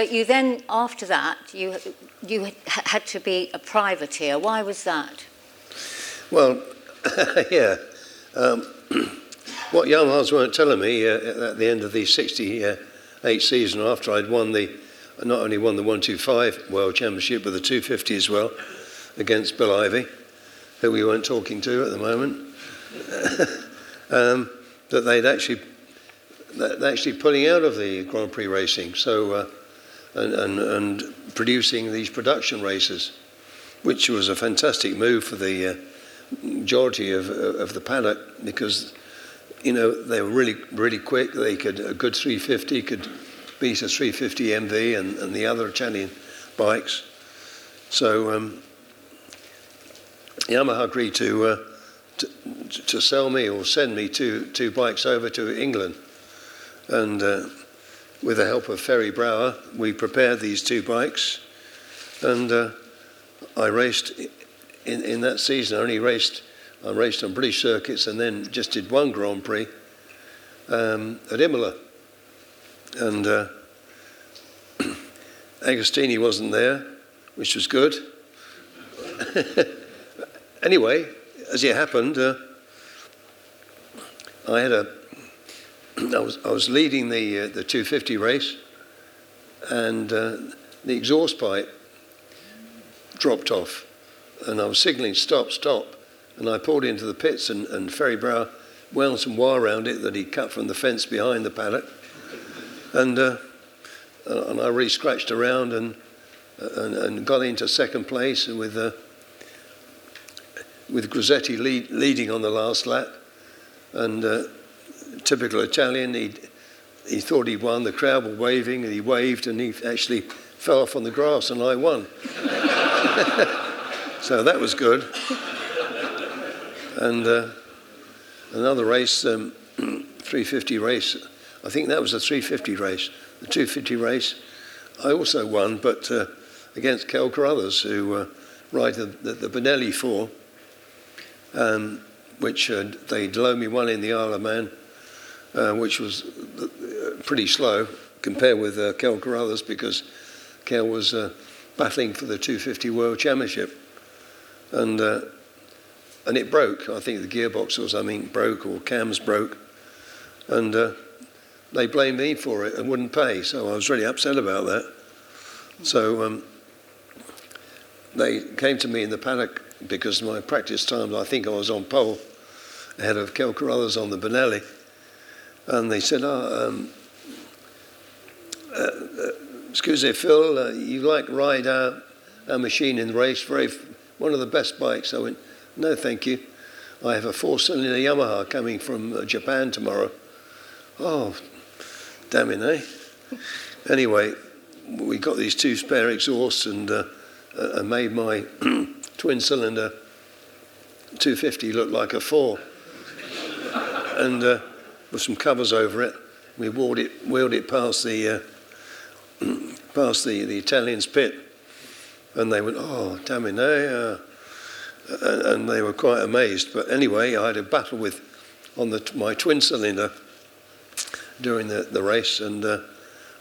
[0.00, 1.76] you then, after that, you,
[2.26, 4.38] you had to be a privateer.
[4.38, 5.24] Why was that?
[6.30, 6.62] Well,
[7.50, 7.76] yeah.
[8.34, 8.62] Um,
[9.70, 12.78] what Yamahas weren't telling me uh, at the end of the 68
[13.42, 14.70] season, after I'd won the,
[15.22, 18.50] not only won the 125 World Championship, but the 250 as well,
[19.16, 20.06] against Bill Ivy,
[20.80, 22.54] who we weren't talking to at the moment,
[24.10, 24.50] um,
[24.90, 25.60] that they'd actually
[26.56, 29.46] they're actually pulling out of the Grand Prix racing, so uh,
[30.14, 33.12] and, and, and producing these production races,
[33.82, 35.74] which was a fantastic move for the uh,
[36.42, 38.94] majority of, of the paddock because
[39.62, 41.32] you know they were really really quick.
[41.32, 43.08] They could a good 350 could
[43.60, 46.10] beat a 350 MV and, and the other Italian
[46.56, 47.02] bikes.
[47.90, 48.62] So um,
[50.48, 51.56] Yamaha agreed to, uh,
[52.18, 52.28] to
[52.86, 55.94] to sell me or send me two two bikes over to England
[56.88, 57.46] and uh,
[58.24, 61.40] with the help of Ferry Brouwer, we prepared these two bikes.
[62.22, 62.70] And uh,
[63.54, 64.18] I raced
[64.86, 65.78] in, in that season.
[65.78, 66.42] I only raced,
[66.84, 69.66] I raced on British circuits and then just did one Grand Prix
[70.68, 71.74] um, at Imola.
[72.96, 73.48] And uh,
[75.60, 76.86] Agostini wasn't there,
[77.34, 77.94] which was good.
[80.62, 81.06] anyway,
[81.52, 82.36] as it happened, uh,
[84.48, 85.03] I had a
[85.96, 88.56] I was, I was leading the, uh, the 250 race,
[89.70, 90.36] and uh,
[90.84, 91.68] the exhaust pipe
[93.18, 93.86] dropped off,
[94.46, 95.86] and I was signalling stop, stop,
[96.36, 98.48] and I pulled into the pits, and, and Ferry Brouwer
[98.92, 101.86] wound some wire around it that he cut from the fence behind the paddock,
[102.92, 103.36] and uh,
[104.26, 105.94] and I really scratched around and,
[106.58, 108.92] and, and got into second place with uh,
[110.90, 113.08] with Grassetti lead, leading on the last lap,
[113.92, 114.44] and uh,
[115.24, 116.14] typical Italian.
[116.14, 116.34] He
[117.06, 117.84] he thought he won.
[117.84, 121.50] The crowd were waving, and he waved, and he actually fell off on the grass,
[121.50, 122.06] and I won.
[124.22, 125.04] so that was good.
[126.96, 127.48] And uh,
[128.52, 131.16] another race, um, 350 race.
[131.64, 133.10] I think that was a 350 race.
[133.40, 134.40] The 250 race,
[135.04, 136.26] I also won, but uh,
[136.76, 138.26] against Kel Carruthers, who uh,
[138.70, 140.30] the, the, the Benelli 4,
[141.54, 142.00] um,
[142.38, 144.70] which uh, they loaned me one in the Isle of Man
[145.54, 147.86] which was uh, pretty slow
[148.22, 150.02] compared with uh, Kel Carruthers because
[150.64, 151.30] Kel was uh,
[151.76, 153.78] battling for the 250 World Championship.
[154.72, 155.20] And, uh,
[156.26, 156.88] and it broke.
[156.88, 159.58] I think the gearbox or something broke or cams broke.
[160.48, 160.92] And uh,
[161.72, 163.42] they blamed me for it and wouldn't pay.
[163.42, 164.92] So I was really upset about that.
[165.82, 166.42] So um,
[168.14, 171.68] they came to me in the paddock because my practice times, I think I was
[171.68, 172.18] on pole
[172.98, 174.62] ahead of Kel Carruthers on the Benelli
[175.66, 176.90] and they said, "Oh, um,
[178.72, 179.30] uh, uh,
[179.70, 182.02] excuse me, Phil, uh, you like ride our,
[182.48, 183.42] our machine in the race?
[183.42, 183.68] Very,
[184.18, 185.38] one of the best bikes." I went,
[185.76, 186.40] "No, thank you.
[187.04, 190.10] I have a four-cylinder Yamaha coming from uh, Japan tomorrow."
[191.00, 191.36] Oh,
[192.30, 193.36] damn it, eh?
[193.90, 194.32] anyway,
[194.88, 197.04] we got these two spare exhausts and uh,
[197.58, 198.44] uh, made my
[199.16, 199.92] twin-cylinder
[201.18, 202.58] 250 look like a four,
[204.16, 204.42] and
[205.14, 206.14] with some covers over it.
[206.58, 208.28] We wheeled it, wheeled it past the
[209.40, 209.44] uh,
[209.94, 211.34] past the, the Italians' pit,
[212.34, 214.18] and they went, "Oh, damn it, no!"
[215.10, 216.72] Uh, and they were quite amazed.
[216.74, 218.20] But anyway, I had a battle with
[218.76, 220.10] on the, my twin cylinder
[221.40, 222.80] during the, the race, and uh,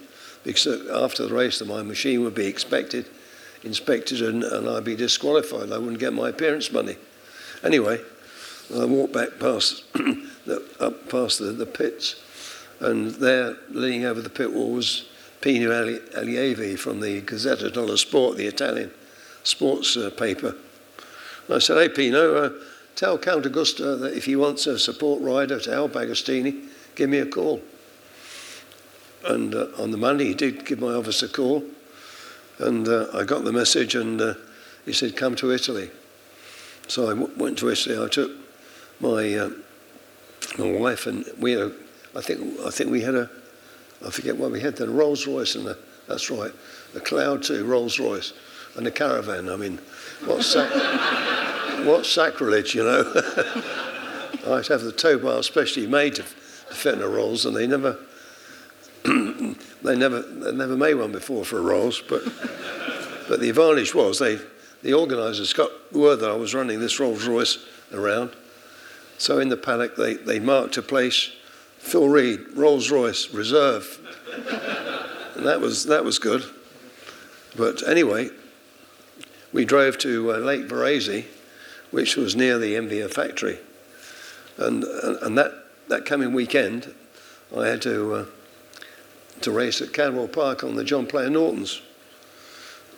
[0.45, 3.07] because after the race, my machine would be expected,
[3.63, 5.73] inspected, and, and I'd be disqualified.
[5.73, 6.97] I wouldn't get my appearance money.
[7.63, 8.01] Anyway,
[8.75, 12.23] I walked back past the, up past the, the pits,
[12.81, 15.08] and there, leaning over the pit wall, was
[15.41, 18.91] Pino Allievi from the Gazzetta dello Sport, the Italian
[19.45, 20.55] sports uh, paper.
[21.47, 22.51] And I said, hey, Pino, uh,
[22.97, 27.19] tell Count Agusta that if he wants a support rider to help Agostini, give me
[27.19, 27.61] a call.
[29.25, 31.65] And uh, on the Monday, he did give my office a call.
[32.59, 34.35] And uh, I got the message, and uh,
[34.85, 35.91] he said, come to Italy.
[36.89, 38.05] So I w- went to Italy.
[38.05, 38.33] I took
[39.01, 39.51] my, uh,
[40.59, 41.73] my wife, and we had a,
[42.17, 43.31] I think, I think we had a,
[44.05, 45.77] I forget what we had then, Rolls Royce, and a,
[46.07, 46.53] that's right,
[46.95, 48.33] a Cloud 2 Rolls Royce
[48.77, 49.49] and a caravan.
[49.49, 49.79] I mean,
[50.25, 50.71] what, sac-
[51.87, 53.03] what sacrilege, you know?
[54.47, 57.67] I'd have the tow bar specially made to, to fit in a Rolls, and they
[57.67, 57.99] never,
[59.05, 62.01] they never, they never made one before for a Rolls.
[62.09, 62.23] But,
[63.29, 64.39] but the advantage was they,
[64.83, 68.31] the organisers got word that I was running this Rolls Royce around.
[69.19, 71.31] So in the paddock, they, they marked a place,
[71.89, 73.99] Phil Read, Rolls Royce Reserve.
[75.37, 76.45] and that was, that was good.
[77.57, 78.29] But anyway,
[79.55, 81.25] we drove to uh, Lake Varese,
[81.91, 83.59] which was near the MVA factory.
[84.59, 85.53] And, and, and, that,
[85.89, 86.93] that coming weekend,
[87.57, 88.25] I had to, uh,
[89.41, 91.81] to race at Cadwell Park on the John Player Nortons.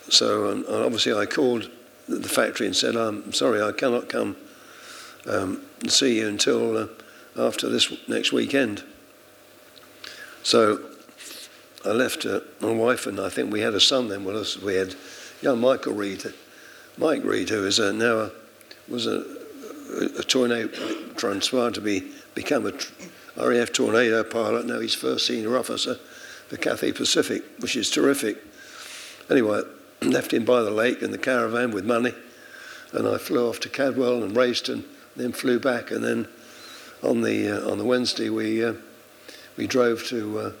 [0.09, 1.71] So um, obviously I called
[2.09, 4.35] the factory and said, I'm sorry, I cannot come
[5.25, 6.87] um, and see you until uh,
[7.37, 8.83] after this next weekend.
[10.43, 10.79] So
[11.85, 14.57] I left uh, my wife and I think we had a son then with us.
[14.57, 14.95] We had
[15.41, 16.23] young Michael Read,
[16.97, 18.31] Mike Read, who is a, now a,
[18.87, 19.25] was a,
[20.17, 20.67] a, tornado
[21.15, 22.73] transferred to be become a
[23.37, 24.65] RAF tornado pilot.
[24.65, 25.95] Now he's first senior officer
[26.47, 28.37] for Cathay Pacific, which is terrific.
[29.29, 29.61] Anyway,
[30.01, 32.13] left him by the lake in the caravan with money,
[32.91, 34.83] and I flew off to Cadwell and raced, and
[35.15, 36.27] then flew back, and then
[37.03, 38.73] on the uh, on the Wednesday we uh,
[39.57, 40.51] we drove to uh,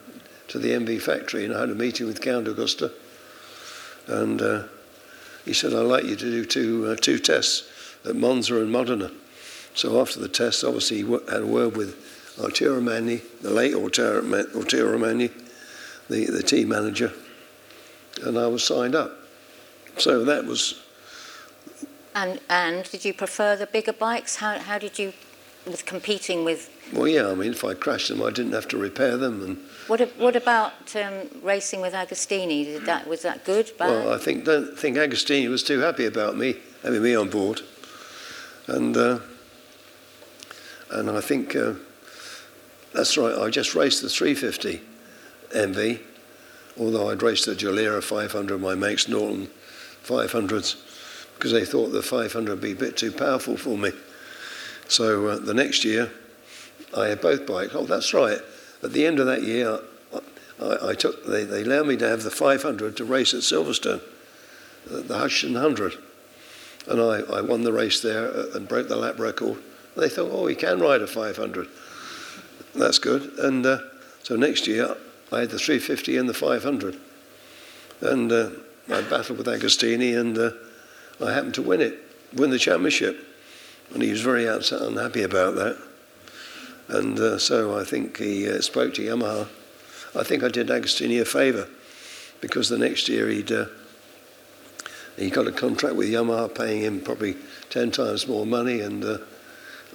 [0.49, 2.91] to the MV factory and I had a meeting with Count Agusta,
[4.07, 4.41] and
[5.45, 7.67] he said, I'd like you to do two, two tests
[8.05, 9.11] at Monza and Modena.
[9.73, 14.21] So after the test, obviously, he had a word with Arturo Romani, the late Arturo
[14.91, 15.29] Romani,
[16.09, 17.11] the, the team manager,
[18.23, 19.11] and I was signed up.
[19.97, 20.81] So that was.
[22.13, 24.35] And, and did you prefer the bigger bikes?
[24.37, 25.13] How, how did you,
[25.65, 28.77] with competing with well, yeah, I mean, if I crashed them, I didn't have to
[28.77, 29.41] repair them.
[29.41, 29.57] And
[29.87, 32.65] what, what about um, racing with Agostini?
[32.65, 33.89] Did that, was that good, bad?
[33.89, 37.61] Well, I think, don't think Agostini was too happy about me, having me on board.
[38.67, 39.19] And, uh,
[40.91, 41.73] and I think uh,
[42.93, 44.81] that's right, I just raced the 350
[45.51, 45.99] MV.
[46.77, 49.49] although I'd raced the Gilera 500, my Manx Norton
[50.03, 50.75] 500s,
[51.35, 53.91] because they thought the 500 would be a bit too powerful for me.
[54.91, 56.11] So uh, the next year,
[56.95, 57.73] I had both bikes.
[57.73, 58.39] Oh, that's right.
[58.83, 59.79] At the end of that year,
[60.61, 64.01] I, I took they, they allowed me to have the 500 to race at Silverstone,
[64.91, 65.93] uh, the Hutchinson 100,
[66.89, 69.59] and I, I won the race there uh, and broke the lap record.
[69.95, 71.69] And they thought, oh, he can ride a 500.
[72.75, 73.31] That's good.
[73.39, 73.77] And uh,
[74.23, 74.97] so next year,
[75.31, 76.97] I had the 350 and the 500,
[78.01, 78.49] and uh,
[78.89, 80.51] I battled with Agostini, and uh,
[81.25, 81.97] I happened to win it,
[82.33, 83.29] win the championship,
[83.93, 85.77] and he was very unhappy about that.
[86.87, 89.47] And uh, so I think he uh, spoke to Yamaha.
[90.15, 91.67] I think I did Agostini a favour
[92.41, 93.65] because the next year he'd uh,
[95.17, 97.35] he got a contract with Yamaha, paying him probably
[97.69, 99.17] ten times more money and uh,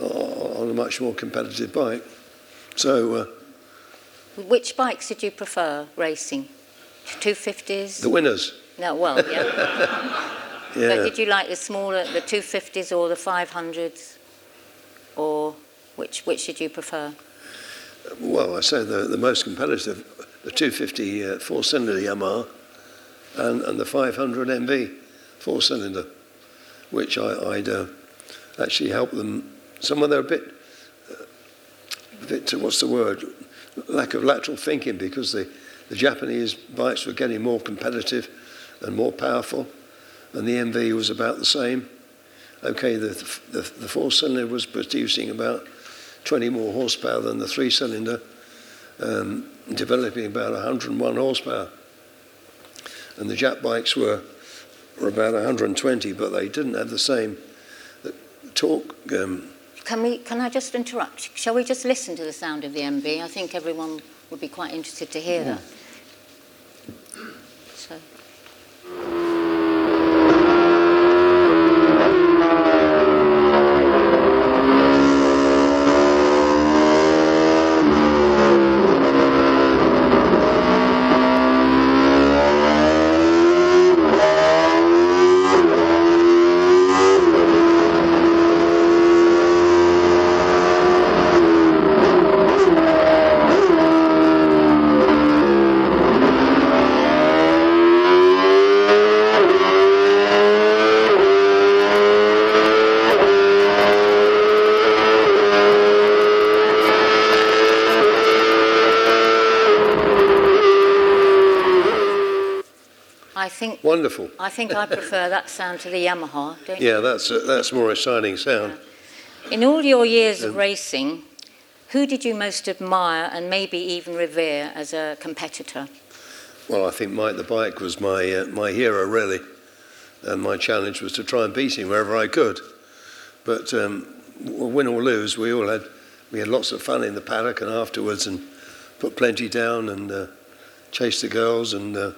[0.00, 2.04] on a much more competitive bike.
[2.76, 3.26] So, uh,
[4.42, 6.48] which bikes did you prefer racing?
[7.06, 8.00] 250s?
[8.00, 8.52] The winners.
[8.78, 10.32] No, well, yeah.
[10.76, 10.88] yeah.
[10.88, 14.16] But did you like the smaller, the 250s or the 500s,
[15.16, 15.56] or
[15.96, 17.12] which which did you prefer?
[18.20, 20.04] Well, I say the the most competitive,
[20.44, 22.46] the 250 uh, four-cylinder Yamaha,
[23.36, 24.94] and, and the 500 MV
[25.40, 26.06] four-cylinder,
[26.90, 27.86] which I, would uh,
[28.62, 29.52] actually help them.
[29.80, 30.54] Some of them are a bit,
[31.10, 31.24] uh,
[32.22, 33.24] a bit what's the word,
[33.88, 35.48] lack of lateral thinking because the
[35.88, 38.28] the Japanese bikes were getting more competitive
[38.82, 39.66] and more powerful,
[40.32, 41.88] and the MV was about the same.
[42.62, 43.08] Okay, the,
[43.50, 45.66] the, the four cylinder was producing about
[46.24, 48.20] 20 more horsepower than the three cylinder,
[49.00, 51.68] um, developing about 101 horsepower.
[53.18, 54.22] And the Jap bikes were,
[55.00, 57.38] were about 120, but they didn't have the same
[58.04, 58.10] uh,
[58.54, 58.94] torque.
[59.12, 59.50] Um,
[59.84, 61.36] can, we, can I just interrupt?
[61.36, 63.22] Shall we just listen to the sound of the MV?
[63.22, 64.00] I think everyone
[64.30, 65.60] would be quite interested to hear that.
[113.96, 114.28] Wonderful.
[114.38, 116.86] I think I prefer that sound to the Yamaha, don't you?
[116.86, 118.78] Yeah, that's, that's more a shining sound.
[119.50, 121.22] In all your years of racing,
[121.92, 125.88] who did you most admire and maybe even revere as a competitor?
[126.68, 129.40] Well, I think Mike the Bike was my, uh, my hero, really.
[130.24, 132.60] And my challenge was to try and beat him wherever I could.
[133.44, 134.06] But um,
[134.44, 135.84] win or lose, we all had,
[136.30, 138.42] we had lots of fun in the paddock and afterwards and
[138.98, 140.26] put plenty down and uh,
[140.90, 142.10] chased the girls and uh,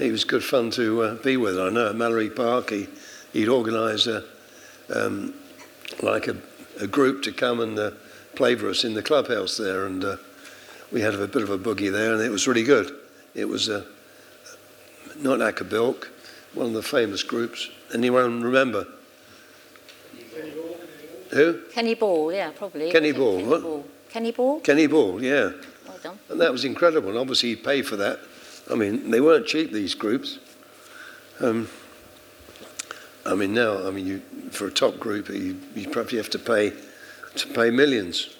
[0.00, 1.58] he was good fun to uh, be with.
[1.58, 2.88] I know at Mallory Park he,
[3.32, 4.24] he'd organise a,
[4.94, 5.34] um,
[6.02, 6.36] like a,
[6.80, 7.90] a, group to come and uh,
[8.34, 10.16] play for us in the clubhouse there, and uh,
[10.90, 12.90] we had a bit of a boogie there, and it was really good.
[13.34, 13.84] It was uh,
[15.18, 16.10] not Acker Bilk,
[16.54, 17.68] one of the famous groups.
[17.92, 18.86] Anyone remember?
[20.34, 20.76] Kenny Ball.
[21.30, 21.60] Who?
[21.72, 22.90] Kenny Ball, yeah, probably.
[22.90, 23.62] Kenny Ball, Kenny what?
[23.62, 23.86] Ball.
[24.08, 24.60] Kenny Ball?
[24.60, 25.50] Kenny Ball, yeah.
[25.86, 26.18] Well done.
[26.30, 27.10] And that was incredible.
[27.10, 28.18] And obviously, he paid for that.
[28.70, 30.38] I mean, they weren't cheap, these groups.
[31.40, 31.68] Um,
[33.26, 36.38] I mean, now, I mean, you, for a top group, you, you probably have to
[36.38, 36.72] pay
[37.36, 38.36] to pay millions.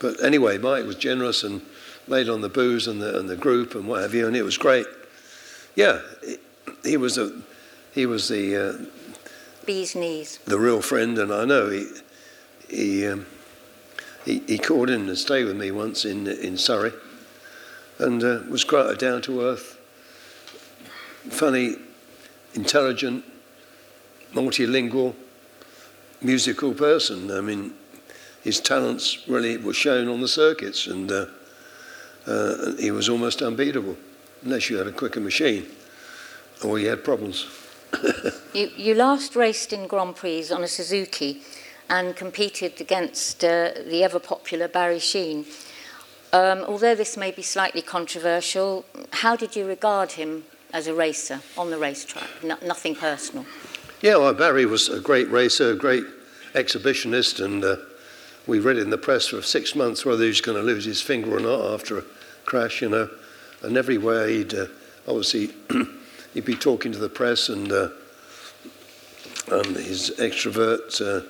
[0.00, 1.62] But anyway, Mike was generous and
[2.08, 4.42] laid on the booze and the, and the group and what have you, and it
[4.42, 4.86] was great.
[5.76, 6.00] Yeah,
[6.84, 7.32] he was a
[7.92, 8.72] he was the uh,
[9.64, 11.86] bee's knees, the real friend, and I know he
[12.68, 13.26] he um,
[14.24, 16.92] he, he called in and stayed with me once in in Surrey
[17.98, 19.78] and uh, was quite a down to earth,
[21.30, 21.76] funny,
[22.54, 23.24] intelligent,
[24.32, 25.14] multilingual,
[26.20, 27.30] musical person.
[27.30, 27.74] I mean,
[28.42, 31.26] his talents really were shown on the circuits, and uh,
[32.26, 33.96] uh, he was almost unbeatable,
[34.42, 35.66] unless you had a quicker machine
[36.62, 37.46] or you had problems.
[38.54, 41.42] you, you last raced in Grand Prix on a Suzuki
[41.88, 45.44] and competed against uh, the ever popular Barry Sheene.
[46.34, 51.40] Um, although this may be slightly controversial, how did you regard him as a racer
[51.56, 52.28] on the racetrack?
[52.42, 53.46] No, nothing personal.
[54.02, 56.02] Yeah, well, Barry was a great racer, a great
[56.54, 57.76] exhibitionist, and uh,
[58.48, 61.00] we read in the press for six months whether he was going to lose his
[61.00, 62.04] finger or not after a
[62.44, 63.08] crash, you know.
[63.62, 64.66] and everywhere he'd uh,
[65.06, 65.50] obviously
[66.34, 67.70] he'd be talking to the press and.
[67.70, 67.88] Uh,
[69.76, 71.22] his extrovert uh,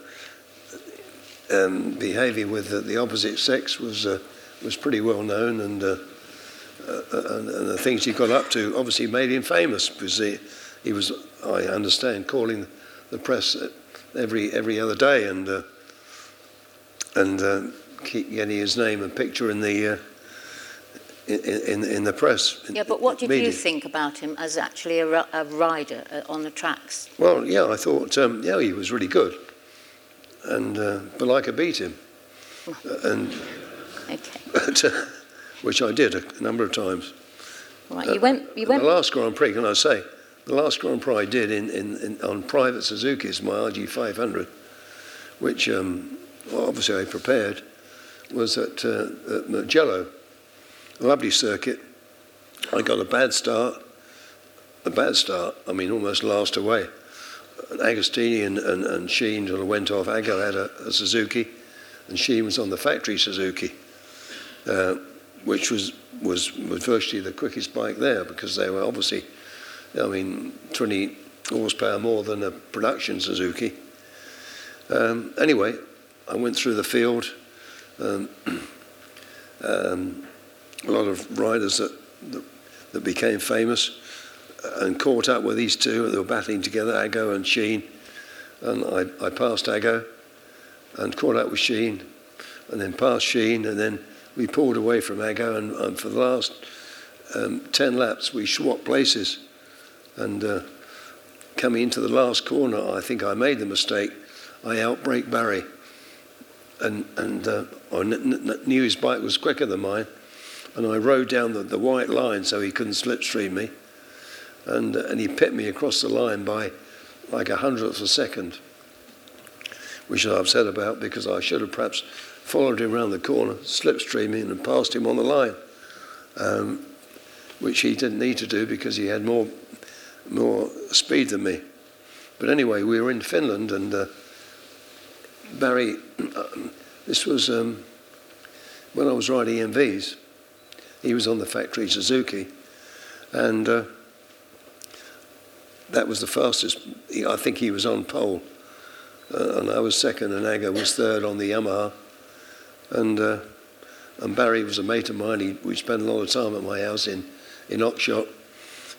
[1.54, 4.20] um, behaviour with the, the, opposite sex was uh,
[4.64, 5.96] was pretty well known, and, uh,
[6.88, 10.38] uh, and, and the things he got up to obviously made him famous because he,
[10.82, 11.12] he was,
[11.44, 12.66] I understand, calling
[13.10, 13.56] the press
[14.16, 15.62] every every other day and uh,
[17.16, 17.62] and uh,
[18.04, 20.00] keep getting his name and picture in the.
[21.26, 22.60] In, in, in, the press.
[22.68, 23.46] Yeah, but what did media.
[23.46, 27.08] you think about him as actually a, a rider on the tracks?
[27.18, 29.34] Well, yeah, I thought, um, yeah, he was really good
[30.44, 31.96] and uh, Balika beat him,
[33.04, 33.32] and
[34.10, 34.40] okay.
[34.52, 34.90] but, uh,
[35.62, 37.12] which I did a, number of times.
[37.90, 38.48] Right, you went.
[38.56, 38.82] You went.
[38.82, 40.02] The last Grand Prix, can I say?
[40.46, 44.46] The last Grand Prix I did in, in, in on private Suzuki's, my RG500,
[45.38, 46.18] which um,
[46.52, 47.62] obviously I prepared,
[48.32, 50.06] was at, uh, at Mugello,
[51.00, 51.80] a lovely circuit.
[52.72, 53.82] I got a bad start,
[54.84, 55.54] a bad start.
[55.68, 56.86] I mean, almost last away.
[57.72, 60.08] Agostini and, and, and Sheene sort of went off.
[60.08, 61.46] Ago had a, a, Suzuki,
[62.08, 63.72] and Sheene was on the factory Suzuki,
[64.66, 64.94] uh,
[65.44, 65.92] which was,
[66.22, 69.24] was, was virtually the quickest bike there because they were obviously,
[70.00, 71.16] I mean, 20
[71.48, 73.72] horsepower more than a production Suzuki.
[74.90, 75.74] Um, anyway,
[76.30, 77.32] I went through the field.
[78.00, 78.28] Um,
[79.62, 80.26] um,
[80.86, 81.92] a lot of riders that,
[82.32, 82.44] that,
[82.92, 83.98] that became famous
[84.80, 86.10] and caught up with these two.
[86.10, 87.82] They were battling together, Ago and Sheene.
[88.62, 90.04] And I, I passed Ago
[90.98, 92.02] and caught up with Sheene
[92.70, 93.66] and then passed Sheene.
[93.68, 93.98] And then
[94.36, 95.56] we pulled away from Ago.
[95.56, 96.52] And, and for the last
[97.34, 99.38] um, 10 laps, we swapped places.
[100.16, 100.60] And uh,
[101.56, 104.10] coming into the last corner, I think I made the mistake.
[104.64, 105.64] I outbrake Barry.
[106.80, 110.06] And, and uh, I n- knew his bike was quicker than mine.
[110.76, 113.70] And I rode down the, the white line so he couldn't slipstream me
[114.66, 116.70] and, and he pipped me across the line by
[117.30, 118.58] like a hundredth of a second,
[120.08, 122.02] which I'm upset about because I should have perhaps
[122.44, 125.54] followed him around the corner, slipstreaming, and passed him on the line,
[126.36, 126.84] um,
[127.58, 129.48] which he didn't need to do because he had more,
[130.28, 131.62] more speed than me.
[132.38, 134.06] But anyway, we were in Finland, and uh,
[135.54, 135.96] Barry,
[137.06, 137.82] this was um,
[138.92, 140.16] when I was riding MVs.
[141.00, 142.46] He was on the factory Suzuki,
[143.32, 143.84] and uh,
[145.90, 146.78] that was the fastest.
[147.26, 148.42] I think he was on pole,
[149.32, 151.92] uh, and I was second, and Ago was third on the Yamaha,
[152.90, 153.38] and uh,
[154.18, 155.58] and Barry was a mate of mine.
[155.64, 157.24] We spent a lot of time at my house in
[157.68, 158.28] in Oxshott.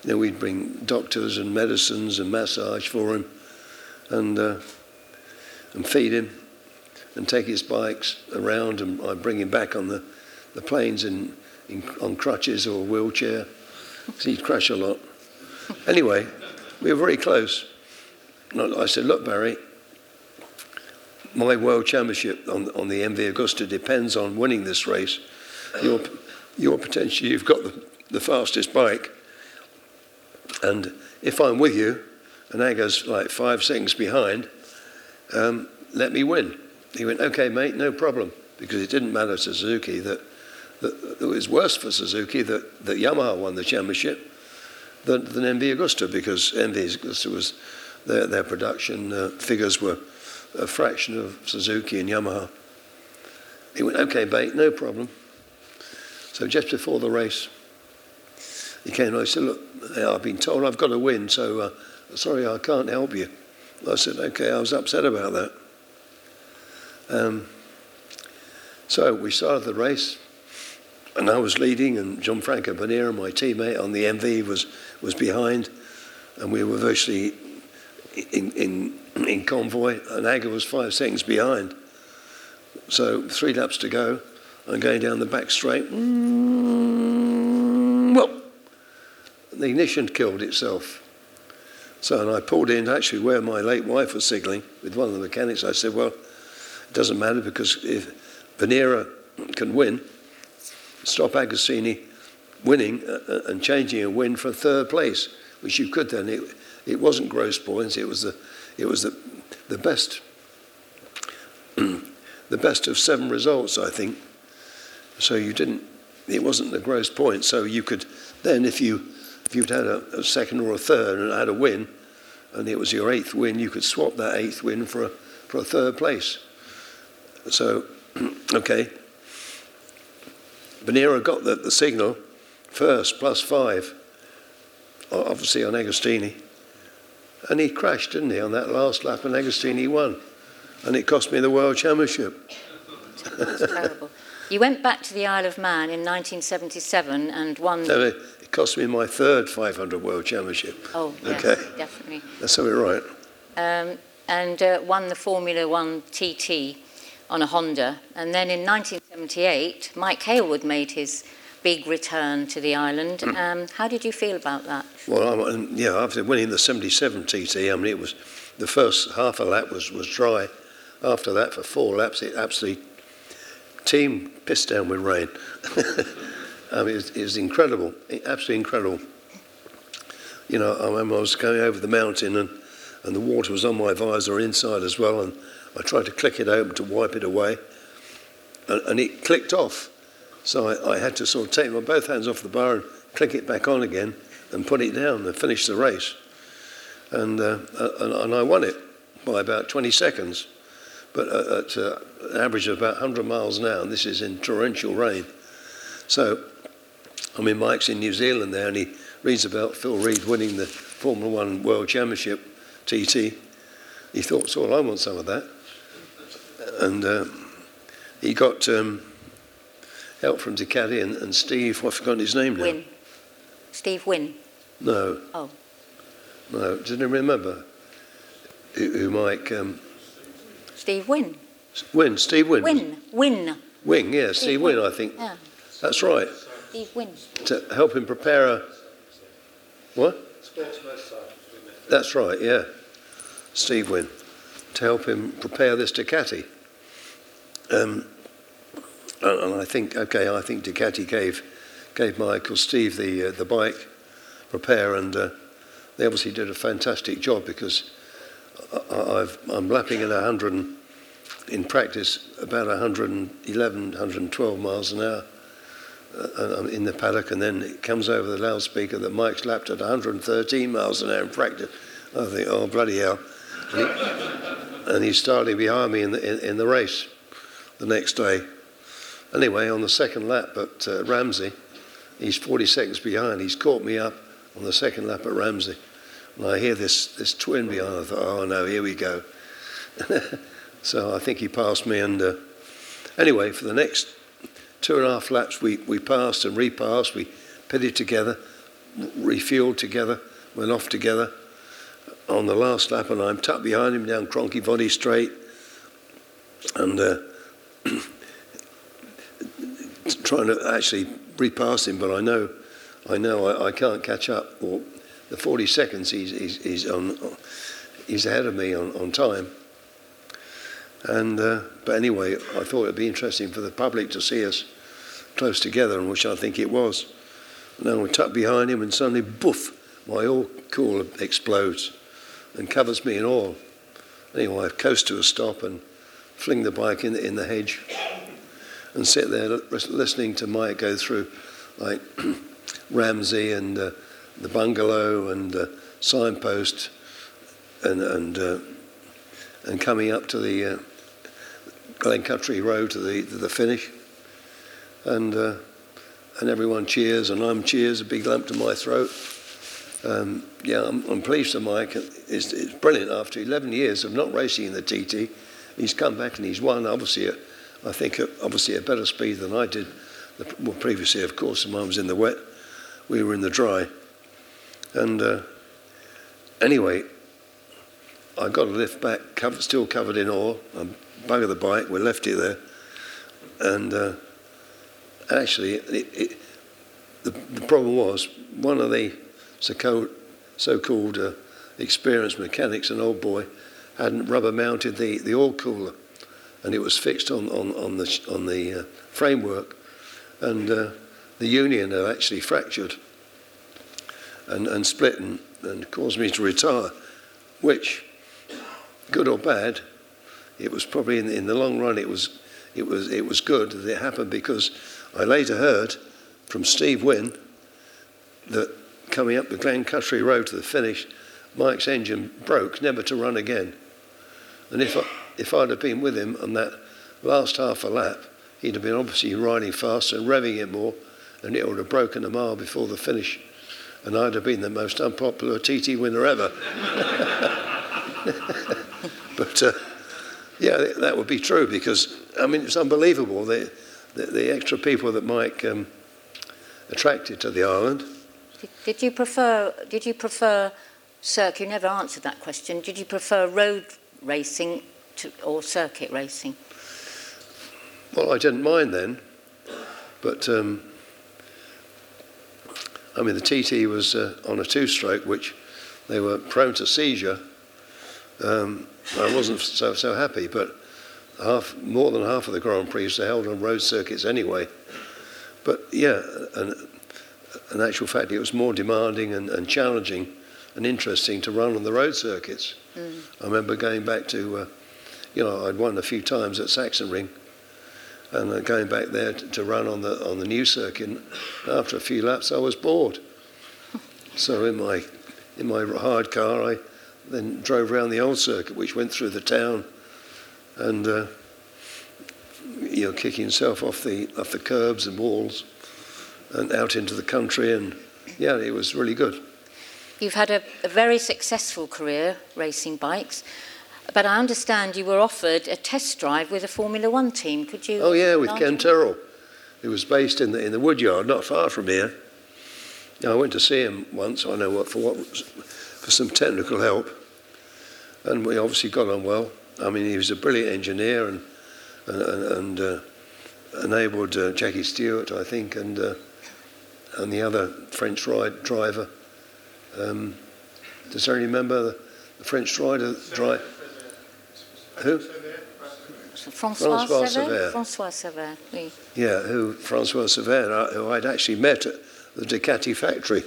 [0.04, 3.26] You know, we'd bring doctors and medicines and massage for him,
[4.10, 4.60] and uh,
[5.74, 6.30] and feed him,
[7.16, 10.04] and take his bikes around, and I'd bring him back on the
[10.54, 11.36] the planes in,
[11.70, 13.46] in on crutches or wheelchair.
[14.18, 15.00] So he'd crash a lot.
[15.88, 16.28] Anyway,
[16.82, 17.66] we were very close.
[18.54, 19.58] I said, Look, Barry,
[21.36, 25.20] my world championship on, on the MV Agusta depends on winning this race.
[25.84, 26.00] Your,
[26.58, 29.12] your potential, you've got the, the fastest bike.
[30.64, 32.02] And if I'm with you,
[32.52, 34.50] and Ago's like five seconds behind,
[35.34, 36.58] um, let me win.
[36.96, 38.32] He went, okay, mate, no problem.
[38.58, 40.22] Because it didn't matter to Suzuki that,
[40.80, 44.32] that, it was worse for Suzuki that, that Yamaha won the championship
[45.04, 47.54] than, than MV Agusta because MV Agusta was
[48.06, 49.98] their, their production uh, figures were
[50.58, 52.49] a fraction of Suzuki and Yamaha.
[53.76, 55.10] He went, okay, mate, no problem.
[56.32, 57.49] So just before the race,
[58.84, 59.62] he came and I said, look,
[59.97, 61.70] I've been told I've got to win, so uh,
[62.16, 63.30] sorry, I can't help you.
[63.89, 65.51] I said, okay, I was upset about that.
[67.10, 67.47] Um,
[68.88, 70.18] so we started the race,
[71.16, 74.68] and I was leading, and Gianfranco Bonera, my teammate on the MV, was
[75.01, 75.70] was behind,
[76.38, 77.34] and we were virtually
[78.32, 81.74] in, in, in convoy, and Ago was five seconds behind.
[82.89, 84.20] So three laps to go,
[84.68, 85.91] I'm going down the back straight.
[85.91, 87.36] Mm,
[88.16, 88.41] well,
[89.53, 91.01] the ignition killed itself.
[92.01, 95.13] So, and I pulled in actually where my late wife was signalling with one of
[95.13, 95.63] the mechanics.
[95.63, 98.13] I said, well, it doesn't matter because if
[98.59, 99.07] Bonera
[99.55, 100.01] can win,
[101.03, 102.01] stop Agostini
[102.63, 105.30] winning uh, uh, and changing a win for third place,
[105.61, 106.30] which you could then.
[106.30, 106.41] It,
[106.86, 107.97] it wasn't gross points.
[107.97, 108.36] It was the,
[108.78, 109.16] it was the,
[109.70, 110.22] the best,
[111.76, 114.18] the best of seven results, I think.
[115.20, 115.82] So you didn't.
[116.28, 117.48] It wasn't the gross points.
[117.48, 118.06] So you could
[118.44, 119.06] then, if you,
[119.46, 121.88] if you'd had a, a second or a third and had a win,
[122.54, 125.60] and it was your eighth win, you could swap that eighth win for a, for
[125.60, 126.40] a third place.
[127.50, 127.86] So,
[128.54, 128.90] okay.
[130.86, 132.18] Bonera got the, the signal
[132.70, 133.94] first plus five,
[135.12, 136.42] obviously on Agostini.
[137.50, 140.18] And he crashed, didn't he, on that last lap, and Agostini won.
[140.86, 142.52] And it cost me the World Championship.
[143.38, 144.10] That's terrible.
[144.50, 147.88] You went back to the Isle of Man in 1977 and won.
[147.88, 150.88] No, it cost me my third 500 World Championship.
[150.93, 151.78] Oh, yes, Okay.
[151.78, 152.22] definitely.
[152.39, 153.02] That's something right.
[153.58, 156.78] Um, and uh, won the Formula One TT
[157.30, 158.00] on a Honda.
[158.16, 161.24] And then in 1978, Mike Hailwood made his
[161.66, 163.24] big return to the island.
[163.24, 164.86] Um, how did you feel about that?
[165.07, 168.13] Well, and, yeah, after winning the 77 TT, I mean, it was
[168.59, 170.47] the first half a lap was, was dry.
[171.03, 172.84] After that, for four laps, it absolutely
[173.84, 175.28] team pissed down with rain.
[176.72, 178.99] I mean, it was, it was incredible, absolutely incredible.
[180.47, 182.49] You know, I remember I was going over the mountain and,
[183.03, 185.36] and the water was on my visor inside as well, and
[185.76, 187.57] I tried to click it open to wipe it away,
[188.68, 189.89] and, and it clicked off.
[190.46, 192.84] So I, I had to sort of take my both hands off the bar and
[193.16, 194.16] click it back on again
[194.52, 196.14] and put it down and finish the race.
[197.12, 197.60] And, uh,
[198.00, 198.76] and, and I won it
[199.26, 200.48] by about 20 seconds,
[201.14, 201.98] but at uh,
[202.32, 205.26] an average of about 100 miles an hour, and this is in torrential rain.
[206.08, 206.43] So,
[207.38, 208.93] I mean, Mike's in New Zealand there, and he
[209.24, 212.39] reads about Phil Read winning the Formula One World Championship
[212.86, 213.34] TT.
[214.14, 215.50] He thought, so well, I want some of that.
[216.82, 217.26] And uh,
[218.22, 219.02] he got um,
[220.22, 222.63] help from Ducati and, and Steve, I've forgotten his name now.
[222.63, 222.86] Win.
[223.72, 224.36] Steve Wynne.
[224.80, 225.20] No.
[225.34, 225.49] Oh.
[226.51, 227.63] No, didn't remember
[228.74, 229.51] who, who Mike.
[229.51, 229.80] Um,
[230.76, 231.38] Steve Wynne.
[231.93, 232.63] Win, Steve Win.
[232.63, 232.97] Win.
[233.11, 233.57] Win.
[233.84, 235.13] Wing, yeah, Steve Win, I think.
[235.18, 235.36] Yeah.
[235.82, 236.28] That's right.
[236.70, 237.13] Steve Wynne.
[237.45, 238.61] To help him prepare a.
[239.95, 240.18] What?
[240.41, 240.80] Sports
[241.89, 242.63] That's right, yeah.
[243.53, 244.07] Steve Win.
[244.76, 246.45] To help him prepare this Ducati.
[247.72, 248.05] Um,
[249.22, 251.43] and, and I think, okay, I think Ducati gave
[251.95, 253.88] gave Michael Steve the uh, the bike
[254.51, 255.30] repair, and uh,
[255.97, 257.91] they obviously did a fantastic job because
[258.91, 260.76] I, I'm lapping at 100 and,
[261.49, 265.24] in practice about 111, 112 miles an hour
[266.39, 269.80] uh, in the paddock, and then it comes over the loudspeaker that Mike's lapped at
[269.80, 271.70] 113 miles an hour in practice.
[272.18, 273.20] I think, oh bloody hell!
[273.74, 277.07] And, he, and he's starting behind me in the in, in, the race
[277.80, 278.41] the next day.
[279.36, 281.52] Anyway, on the second lap at uh, Ramsey,
[282.20, 283.42] he's 40 seconds behind.
[283.42, 284.14] He's caught me up
[284.56, 285.76] on the second lap at Ramsey,
[286.38, 287.96] and I hear this this twin behind.
[287.96, 289.24] I thought, oh no, here we go.
[290.82, 292.36] so I think he passed me, and uh,
[293.18, 294.08] anyway, for the next
[294.80, 297.14] two and a half laps, we, we passed and repassed.
[297.14, 297.28] We
[297.68, 298.38] pitted together,
[298.98, 300.22] refueled together,
[300.56, 301.32] went off together.
[302.30, 305.32] On the last lap, and I'm tucked behind him down Cronk-y-Voddy Straight,
[306.76, 307.18] and uh,
[310.26, 311.08] trying to actually
[311.38, 312.50] repass him, but I know,
[313.10, 314.62] I know I, I can't catch up.
[314.62, 314.82] Or
[315.30, 317.18] the 40 seconds he's, he's, he's on,
[318.08, 319.48] he's ahead of me on, on time.
[321.04, 324.66] And uh, but anyway, I thought it'd be interesting for the public to see us
[325.36, 327.14] close together, and which I think it was.
[327.84, 329.72] Now we tuck behind him, and suddenly, boof!
[330.08, 331.92] My oil cooler explodes
[332.56, 333.56] and covers me in oil.
[334.34, 335.82] Anyway, I coast to a stop and
[336.36, 337.82] fling the bike in the, in the hedge
[338.96, 341.28] and sit there listening to Mike go through
[341.78, 342.02] like
[342.89, 343.91] Ramsey and uh,
[344.39, 345.66] the bungalow and uh,
[346.00, 346.89] signpost
[347.84, 348.60] and and uh,
[349.66, 350.78] and coming up to the uh,
[352.00, 353.91] Glencrutchery Road to the to the finish,
[355.04, 355.56] and uh,
[356.39, 359.10] and everyone cheers and I'm cheers, a big lump to my throat.
[360.04, 361.96] Um, yeah, I'm, I'm, pleased for Mike.
[361.96, 363.10] It's, it's, brilliant.
[363.10, 365.32] After 11 years of not racing in the TT,
[365.78, 366.86] he's come back and he's won.
[366.86, 367.36] Obviously, at,
[367.86, 369.88] I think at, obviously a better speed than I did.
[370.38, 372.36] The, well, previously, of course, I was in the wet,
[373.08, 373.88] we were in the dry.
[374.94, 375.42] And uh,
[376.62, 377.04] anyway,
[378.38, 380.60] I got a lift back, covered, still covered in oil.
[380.78, 380.88] I
[381.26, 381.90] buggered the bike.
[381.90, 382.58] We left it there,
[383.60, 384.14] and uh,
[385.32, 386.38] actually, it, it,
[387.24, 389.14] the, the, problem was one of the
[389.60, 390.10] so-called,
[390.58, 391.32] so-called uh,
[391.78, 393.46] experienced mechanics, an old boy,
[393.98, 395.94] hadn't rubber mounted the, the oil cooler,
[396.66, 399.78] and it was fixed on, on, on the, on the uh, framework,
[400.41, 400.89] and uh,
[401.38, 402.95] the union had actually fractured
[404.47, 406.89] and, and split and, and caused me to retire,
[407.61, 408.03] which,
[409.11, 409.82] good or bad,
[410.57, 412.39] it was probably in, in the long run it was
[412.74, 414.72] it was it was good that it happened because
[415.16, 415.95] I later heard
[416.47, 417.34] from Steve Wynne
[418.47, 418.74] that
[419.11, 421.05] coming up the Glencrutchery Road to the finish,
[421.55, 423.74] Mike's engine broke, never to run again.
[424.72, 425.03] And if I,
[425.38, 426.80] if I'd have been with him on that
[427.24, 428.18] last half a lap,
[428.62, 430.94] he'd have been obviously riding faster and revving it more,
[431.44, 433.40] and it would have broken a mile before the finish,
[434.04, 436.52] and I'd have been the most unpopular TT winner ever.
[439.38, 439.72] but uh,
[440.60, 443.72] yeah, that would be true because I mean it's unbelievable the
[444.16, 445.88] the, the extra people that Mike um,
[446.90, 448.04] attracted to the island.
[448.86, 449.74] Did, you prefer?
[449.90, 450.72] Did you prefer?
[451.22, 451.64] Circuit.
[451.64, 452.82] You never answered that question.
[452.82, 453.86] Did you prefer road
[454.22, 454.84] racing
[455.18, 456.55] to, or circuit racing?
[458.16, 459.20] Well, I didn't mind then,
[460.22, 460.82] but um,
[463.18, 465.53] I mean the TT was uh, on a two-stroke, which
[466.07, 467.39] they were prone to seizure.
[468.43, 468.88] Um,
[469.18, 470.76] I wasn't so so happy, but
[471.43, 474.68] half more than half of the Grand Prix are held on road circuits anyway.
[475.63, 476.22] But yeah,
[476.55, 476.76] and
[477.74, 480.28] in actual fact, it was more demanding and, and challenging
[480.76, 482.76] and interesting to run on the road circuits.
[482.95, 483.22] Mm.
[483.41, 484.66] I remember going back to, uh,
[485.36, 487.30] you know, I'd won a few times at Sachsenring
[488.32, 491.18] and going back there to, to, run on the on the new circuit.
[491.70, 493.20] After a few laps, I was bored.
[494.36, 495.04] so in my
[495.58, 496.78] in my hard car, I
[497.30, 499.86] then drove around the old circuit, which went through the town,
[500.78, 501.28] and uh,
[502.82, 505.64] you know, kicking himself off the off the curbs and walls,
[506.52, 507.96] and out into the country, and
[508.38, 509.42] yeah, it was really good.
[510.20, 513.44] You've had a, a very successful career racing bikes,
[514.14, 517.66] but I understand you were offered a test drive with a Formula One team.
[517.66, 518.01] Could you?
[518.01, 519.16] Oh yeah, with Ken Tyrrell.
[519.82, 522.14] It was based in the in the Woodyard, not far from here.
[523.26, 524.45] I went to see him once.
[524.45, 527.10] I know what for what for some technical help,
[528.24, 529.51] and we obviously got on well.
[529.82, 531.41] I mean, he was a brilliant engineer and
[532.08, 532.99] and, and uh,
[533.84, 536.16] enabled uh, Jackie Stewart, I think, and uh,
[537.18, 539.08] and the other French ride driver.
[539.97, 540.36] Um,
[541.12, 541.99] does anyone remember the,
[542.39, 543.16] the French rider?
[543.34, 543.60] Dri-
[544.98, 545.20] who?
[546.52, 547.72] Francois, Francois Cevert.
[547.72, 548.91] Francois Cevert, oui.
[549.16, 551.96] Yeah, who Francois uh, who I'd actually met at
[552.36, 553.43] the Ducati factory,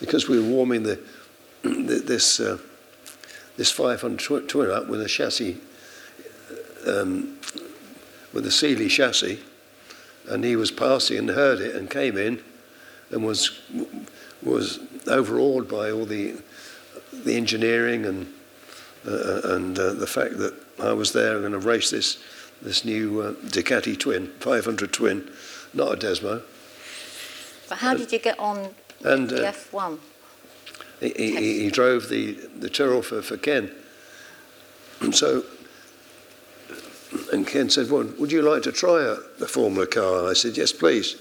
[0.00, 0.98] because we were warming the,
[1.62, 2.58] the this uh,
[3.56, 5.58] this 500 twin up with a chassis,
[6.86, 7.38] um,
[8.32, 9.40] with a Seeley chassis,
[10.28, 12.42] and he was passing and heard it and came in,
[13.10, 13.60] and was
[14.42, 16.40] was overawed by all the
[17.12, 18.32] the engineering and
[19.06, 22.18] uh, and uh, the fact that I was there going to race this
[22.62, 25.30] this new uh, Ducati twin, 500 twin,
[25.74, 26.42] not a Desmo.
[27.68, 28.74] But how did you get on
[29.04, 29.98] and, the uh, F1?
[31.00, 33.70] He, he, he, drove the, the Tyrrell for, for Ken.
[35.00, 35.44] And so,
[37.30, 40.26] and Ken said, well, would you like to try a, a Formula car?
[40.26, 41.20] I said, yes, please.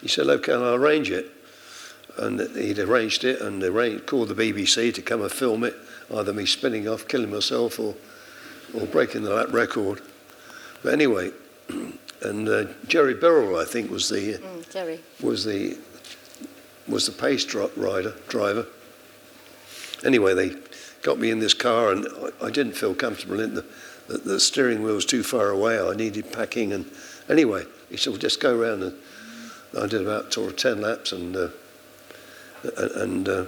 [0.00, 1.30] He said, okay, I'll arrange it
[2.16, 5.74] and he'd arranged it and arranged, called the BBC to come and film it,
[6.14, 7.94] either me spinning off, killing myself, or,
[8.74, 10.00] or breaking the lap record.
[10.82, 11.32] But anyway,
[12.22, 15.00] and uh, Gerry Birrell, I think, was the mm, Gerry.
[15.20, 15.78] was the
[16.88, 18.66] was the pace dro- rider driver.
[20.04, 20.56] Anyway, they
[21.02, 22.06] got me in this car, and
[22.40, 23.64] I, I didn't feel comfortable in the,
[24.08, 25.80] the, the steering wheel was too far away.
[25.80, 26.90] I needed packing, and
[27.28, 28.96] anyway, he said, well, "Just go around." And
[29.78, 31.48] I did about sort of ten laps, and uh,
[32.96, 33.44] and uh,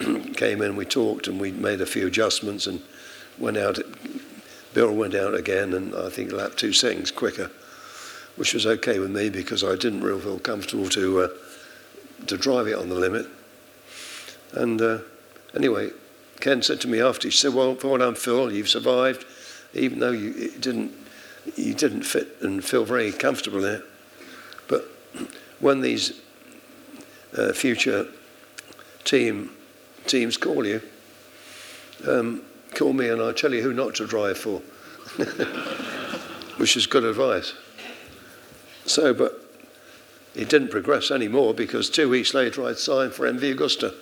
[0.34, 0.76] came in.
[0.76, 2.82] We talked and we made a few adjustments and
[3.38, 3.78] went out.
[4.74, 7.50] Bill went out again, and I think lap two seconds quicker,
[8.36, 11.28] which was okay with me because I didn't really feel comfortable to uh,
[12.26, 13.26] to drive it on the limit.
[14.52, 14.98] And uh,
[15.54, 15.90] anyway,
[16.40, 19.24] Ken said to me after, he said, "Well, what I'm Phil, you've survived,
[19.74, 20.92] even though you didn't
[21.56, 23.84] you didn't fit and feel very comfortable in it.
[24.68, 24.82] But
[25.60, 26.20] when these
[27.36, 28.06] uh, future
[29.04, 29.50] team
[30.06, 30.80] teams call you,
[32.06, 32.42] um,
[32.74, 34.58] call me and I'll tell you who not to drive for,
[36.58, 37.54] which is good advice.
[38.86, 39.40] So, but
[40.34, 43.94] it didn't progress anymore because two weeks later I'd signed for MV Agusta.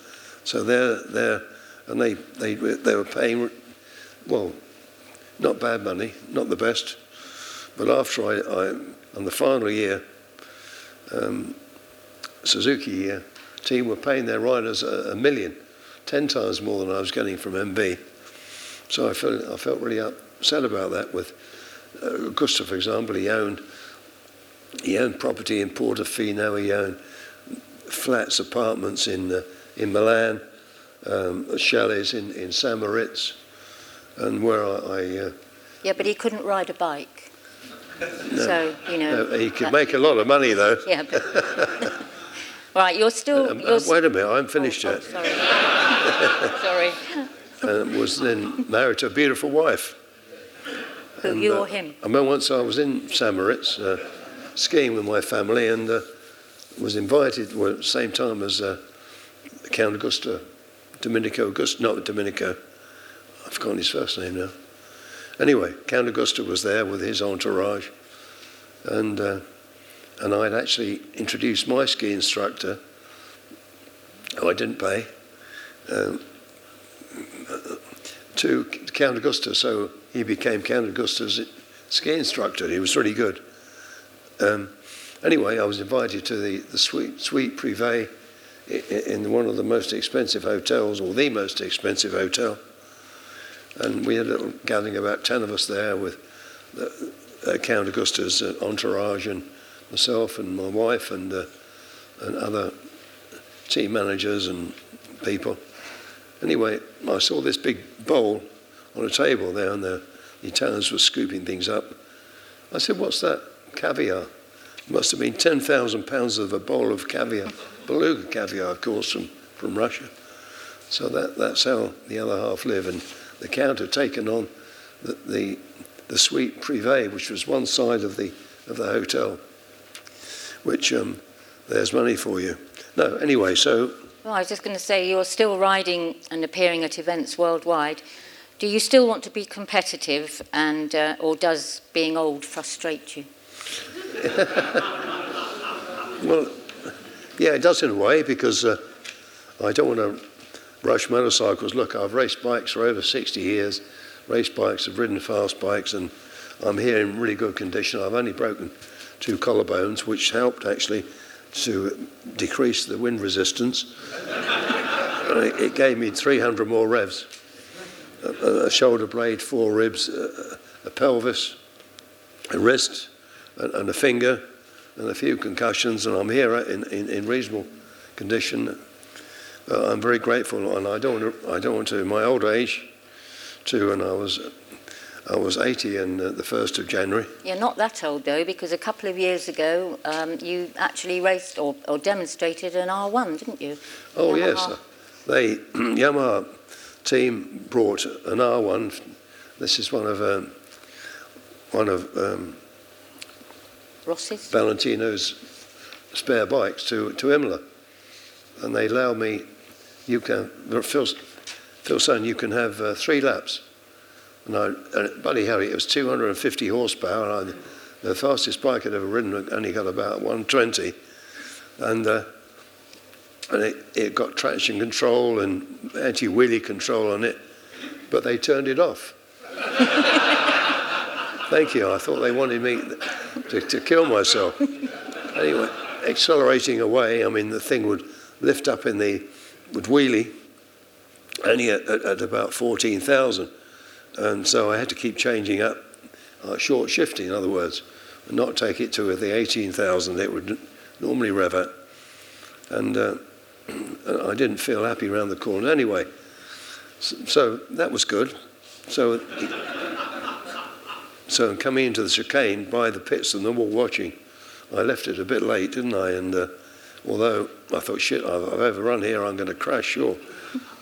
[0.45, 1.43] So they're there,
[1.87, 3.51] and they, they, they were paying,
[4.27, 4.53] well,
[5.39, 6.97] not bad money, not the best.
[7.77, 8.69] But after I, I
[9.17, 10.03] on the final year,
[11.13, 11.55] um,
[12.45, 13.21] Suzuki uh,
[13.65, 15.57] team were paying their riders a, a, million,
[16.07, 17.99] ten times more than I was getting from MV.
[18.91, 21.15] So I felt I felt really upset about that.
[21.15, 21.33] With
[22.03, 23.63] uh, Gustav, for example, he owned
[24.83, 26.61] he owned property in Portofino.
[26.61, 26.97] He owned
[27.87, 29.43] flats, apartments in uh,
[29.77, 30.41] in Milan,
[31.07, 33.35] um, chalets in in St Moritz,
[34.17, 34.75] and where I.
[34.75, 35.33] I uh,
[35.85, 37.31] yeah, but he couldn't ride a bike.
[38.01, 40.77] No, so you know no, he could make a lot of money though.
[40.87, 41.05] Yeah.
[41.09, 41.93] But
[42.75, 43.51] Right, you're still.
[43.51, 45.03] Um, you're uh, wait a minute, I'm finished oh, yet.
[45.15, 46.91] Oh, sorry.
[47.15, 47.29] sorry.
[47.63, 49.95] And was then married to a beautiful wife.
[51.23, 51.95] Who, and, you uh, or him?
[52.03, 53.99] I remember once I was in St Moritz uh,
[54.55, 56.01] skiing with my family, and uh,
[56.81, 58.79] was invited, well, at the same time as uh,
[59.71, 60.41] Count Agusta,
[61.01, 62.57] Domenico Augusto, not Domenico,
[63.47, 64.49] I've forgotten his first name now.
[65.39, 67.89] Anyway, Count Agusta was there with his entourage,
[68.85, 69.41] and uh,
[70.21, 72.79] and I'd actually introduced my ski instructor,
[74.39, 75.07] who I didn't pay,
[75.91, 76.21] um,
[78.41, 81.47] to Count Agusta, So he became Count Agusta's
[81.91, 82.69] ski instructor.
[82.69, 83.43] He was really good.
[84.41, 84.71] Um,
[85.23, 88.09] anyway, I was invited to the, the suite, suite privé
[89.07, 92.59] in one of the most expensive hotels, or the most expensive hotel.
[93.77, 96.17] And we had a little gathering, about 10 of us there with
[96.73, 97.13] the,
[97.47, 99.43] uh, Count Agusta's uh, entourage and
[99.91, 101.45] myself and my wife and, uh,
[102.23, 102.73] and other
[103.69, 104.73] team managers and
[105.25, 105.59] people.
[106.43, 108.43] Anyway, I saw this big bowl
[108.97, 110.03] on a table there, and the
[110.43, 111.85] Italians were scooping things up.
[112.73, 113.43] I said, What's that?
[113.77, 114.23] Caviar.
[114.23, 117.51] It must have been 10,000 pounds of a bowl of caviar,
[117.87, 119.27] beluga caviar, of course, from,
[119.57, 120.09] from Russia.
[120.89, 122.89] So that, that's how the other half live.
[122.89, 123.01] And
[123.39, 124.49] the Count had taken on
[125.03, 125.59] the, the,
[126.09, 128.33] the suite privé, which was one side of the,
[128.67, 129.39] of the hotel,
[130.65, 131.21] which um,
[131.69, 132.57] there's money for you.
[132.97, 133.93] No, anyway, so.
[134.23, 138.03] Well, I was just going to say, you're still riding and appearing at events worldwide.
[138.59, 143.25] Do you still want to be competitive, and uh, or does being old frustrate you?
[146.23, 146.51] well,
[147.39, 148.77] yeah, it does in a way because uh,
[149.65, 150.21] I don't want to
[150.87, 151.75] rush motorcycles.
[151.75, 153.81] Look, I've raced bikes for over 60 years,
[154.29, 156.11] raced bikes, I've ridden fast bikes, and
[156.63, 158.03] I'm here in really good condition.
[158.03, 158.71] I've only broken
[159.19, 161.07] two collarbones, which helped actually
[161.53, 163.95] to decrease the wind resistance.
[164.27, 167.27] it gave me 300 more revs
[168.23, 171.57] a, a shoulder blade, four ribs, a, a pelvis,
[172.53, 173.09] a wrist,
[173.57, 174.43] and, and, a finger,
[174.97, 177.67] and a few concussions, and I'm here in, in, in reasonable
[178.17, 178.79] condition.
[179.71, 182.23] Uh, I'm very grateful, and I don't, want to, I don't want to, in my
[182.23, 182.89] old age,
[183.65, 184.41] too, and I was
[185.29, 187.27] I was 80 on uh, the 1st of January.
[187.45, 191.59] You're not that old though, because a couple of years ago um, you actually raced
[191.59, 193.77] or, or, demonstrated an R1, didn't you?
[194.17, 194.39] Oh, Yamaha.
[194.39, 194.79] yes.
[195.27, 196.47] They, Yamaha
[197.05, 199.01] team brought an R1.
[199.59, 200.51] This is one of um,
[201.73, 202.57] one of um,
[204.07, 205.35] Rossi's Valentino's
[206.15, 207.61] spare bikes to to Imola,
[208.63, 209.43] and they allowed me.
[210.07, 210.49] You can
[210.83, 211.07] Phil,
[211.83, 213.61] Phil son, you can have uh, three laps.
[214.53, 217.41] And I, and Buddy Harry, it was 250 horsepower.
[217.41, 217.55] And I,
[218.03, 220.93] the fastest bike I'd ever ridden only got about 120,
[221.79, 222.07] and.
[222.07, 222.25] Uh,
[223.53, 225.67] and it, it got traction control and
[225.99, 227.37] anti wheelie control on it,
[228.09, 229.13] but they turned it off.
[231.51, 231.93] Thank you.
[231.93, 232.81] I thought they wanted me
[233.49, 234.61] to, to kill myself.
[234.61, 235.69] Anyway,
[236.09, 238.05] accelerating away, I mean, the thing would
[238.41, 239.27] lift up in the,
[239.73, 240.31] would wheelie,
[241.45, 243.51] only at, at, at about 14,000.
[244.21, 245.79] And so I had to keep changing up,
[246.45, 247.81] uh, short shifting, in other words,
[248.29, 250.59] and not take it to the 18,000 it would
[251.01, 251.69] normally rev at.
[252.69, 253.15] And uh,
[254.29, 256.05] I didn't feel happy around the corner anyway.
[257.01, 258.37] So, so that was good.
[258.89, 259.21] So,
[261.29, 264.13] so coming into the chicane by the pits and them all watching,
[264.77, 266.11] I left it a bit late, didn't I?
[266.11, 266.49] And uh,
[267.09, 270.19] although I thought, shit, I've, I've overrun here, I'm going to crash, sure.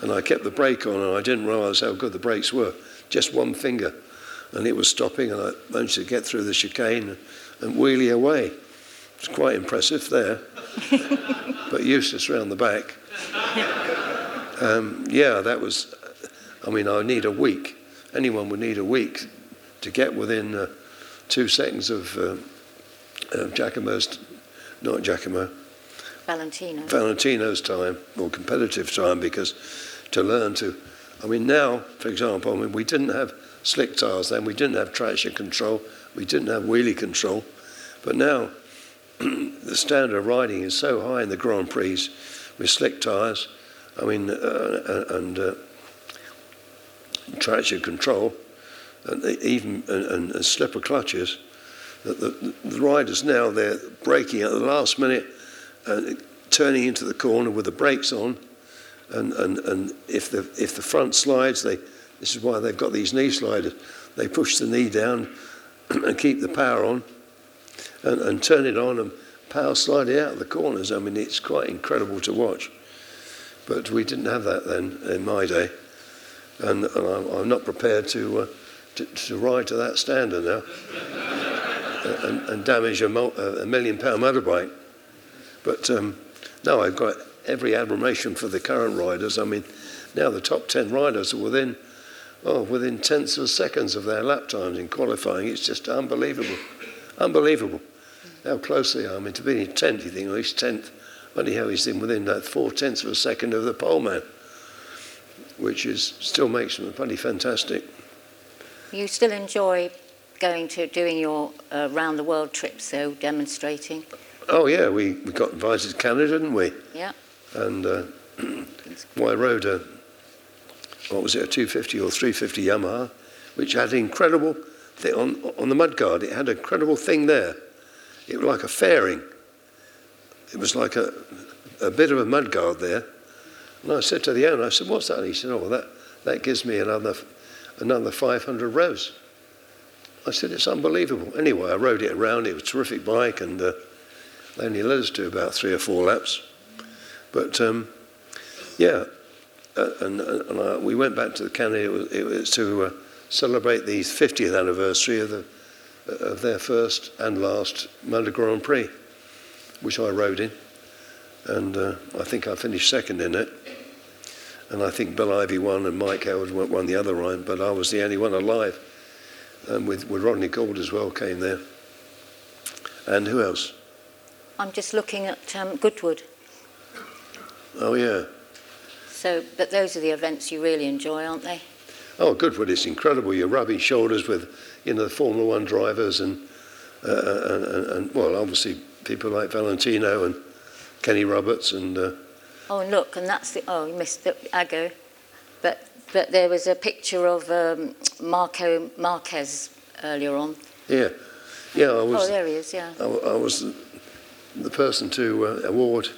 [0.03, 2.75] And I kept the brake on, and I didn't realise how good the brakes were.
[3.09, 3.95] Just one finger,
[4.53, 7.19] and it was stopping, and I managed to get through the chicane and,
[7.61, 8.53] and wheelie away.
[9.19, 10.41] It's quite impressive there,
[11.71, 12.95] but useless round the back.
[14.61, 15.95] Um, yeah, that was,
[16.67, 17.77] I mean, I need a week.
[18.15, 19.29] Anyone would need a week
[19.81, 20.67] to get within uh,
[21.29, 22.37] two seconds of uh,
[23.37, 24.19] uh, Giacomo's,
[24.83, 25.51] not Giacomo,
[26.27, 26.83] Valentino.
[26.87, 29.55] Valentino's time or competitive time because
[30.11, 30.77] to learn to,
[31.23, 34.77] I mean, now, for example, I mean, we didn't have slick tires then, we didn't
[34.77, 35.83] have traction control,
[36.15, 37.45] we didn't have wheelie control,
[38.05, 38.51] but now
[39.19, 42.09] the standard of riding is so high in the Grand Prix
[42.59, 43.49] with slick tyres,
[44.01, 45.55] I mean, uh, uh, and uh,
[47.41, 48.33] traction control,
[49.05, 51.39] and even and, and slipper clutches,
[52.05, 55.27] that the, the, riders now they're braking at the last minute,
[55.87, 58.39] and turning into the corner with the brakes on,
[59.11, 61.79] and, and, and if the if the front slides, they
[62.21, 63.75] this is why they've got these knee sliders.
[64.17, 65.33] They push the knee down
[65.91, 67.03] and keep the power on
[68.03, 69.13] and, and turn it on and
[69.49, 70.93] power sliding out of the corners.
[70.93, 72.71] I mean, it's quite incredible to watch.
[73.67, 75.71] But we didn't have that then in my day.
[76.61, 78.47] And, and I'm, I'm, not prepared to, uh,
[78.97, 80.63] to, to, ride to that standard now
[82.27, 84.71] and, and damage a, a, million pound motorbike.
[85.63, 86.19] But um,
[86.65, 87.15] no, I've got
[87.49, 89.39] every admiration for the current riders.
[89.39, 89.65] I mean,
[90.15, 91.77] now the top 10 riders are within,
[92.45, 95.49] oh, within tenths of seconds of their lap times in qualifying.
[95.49, 96.57] It's just unbelievable.
[97.19, 97.81] Unbelievable
[98.45, 99.17] how close they are.
[99.17, 100.91] I mean, to be in 10th, you think, oh, he's 10th.
[101.37, 104.23] Only how he's in within that four tenths of a second of the pole man,
[105.57, 107.85] which is still makes them pretty fantastic.
[108.91, 109.91] You still enjoy
[110.41, 114.05] going to doing your uh, round the world trips, though, demonstrating?
[114.49, 116.73] Oh, yeah, we, we got invited to Canada, didn't we?
[116.95, 117.13] Yeah.
[117.55, 118.03] And uh,
[119.17, 119.81] well, I rode a,
[121.11, 123.11] what was it, a 250 or 350 Yamaha,
[123.55, 124.55] which had incredible
[124.97, 126.23] thing on, on the mudguard.
[126.23, 127.55] It had an incredible thing there.
[128.27, 129.23] It was like a fairing.
[130.53, 131.13] It was like a,
[131.81, 133.05] a bit of a mudguard there.
[133.83, 135.19] And I said to the owner, I said, what's that?
[135.19, 135.87] And he said, oh, that,
[136.25, 137.15] that gives me another,
[137.79, 139.13] another 500 rows.
[140.27, 141.39] I said, it's unbelievable.
[141.39, 142.47] Anyway, I rode it around.
[142.47, 143.73] It was a terrific bike, and uh,
[144.57, 146.43] they only let us do about three or four laps.
[147.33, 147.89] But um,
[148.79, 149.05] yeah,
[149.77, 151.85] uh, and, and I, we went back to the Canada.
[151.85, 152.91] It was, it was to uh,
[153.29, 155.45] celebrate the 50th anniversary of, the,
[156.07, 158.89] of their first and last Motor Grand Prix,
[159.81, 160.51] which I rode in.
[161.47, 163.51] And uh, I think I finished second in it.
[164.71, 167.71] And I think Bill Ivy won and Mike Hailwood won the other round, but I
[167.71, 168.79] was the only one alive.
[169.67, 171.61] And with, with Rodney Gould as well came there.
[173.07, 173.73] And who else?
[174.59, 176.23] I'm just looking at um, Goodwood.
[177.81, 178.25] Oh, yeah.
[179.09, 181.61] So, but those are the events you really enjoy, aren't they?
[182.19, 183.33] Oh, Goodwood it's incredible.
[183.33, 184.55] You're rubbing shoulders with,
[184.85, 186.49] you know, the Formula One drivers and,
[187.07, 190.35] uh, and, and, and, well, obviously people like Valentino and
[191.03, 191.97] Kenny Roberts and.
[191.97, 192.13] Uh,
[192.71, 193.63] oh, and look, and that's the.
[193.69, 194.91] Oh, you missed the Ago,
[195.63, 199.71] but but there was a picture of um, Marco Marquez
[200.03, 200.57] earlier on.
[200.89, 201.09] Yeah,
[201.75, 201.91] yeah.
[201.91, 202.25] I was.
[202.25, 202.75] Oh, there he is.
[202.75, 202.93] Yeah.
[203.01, 203.65] I, I was
[204.57, 206.09] the person to uh, award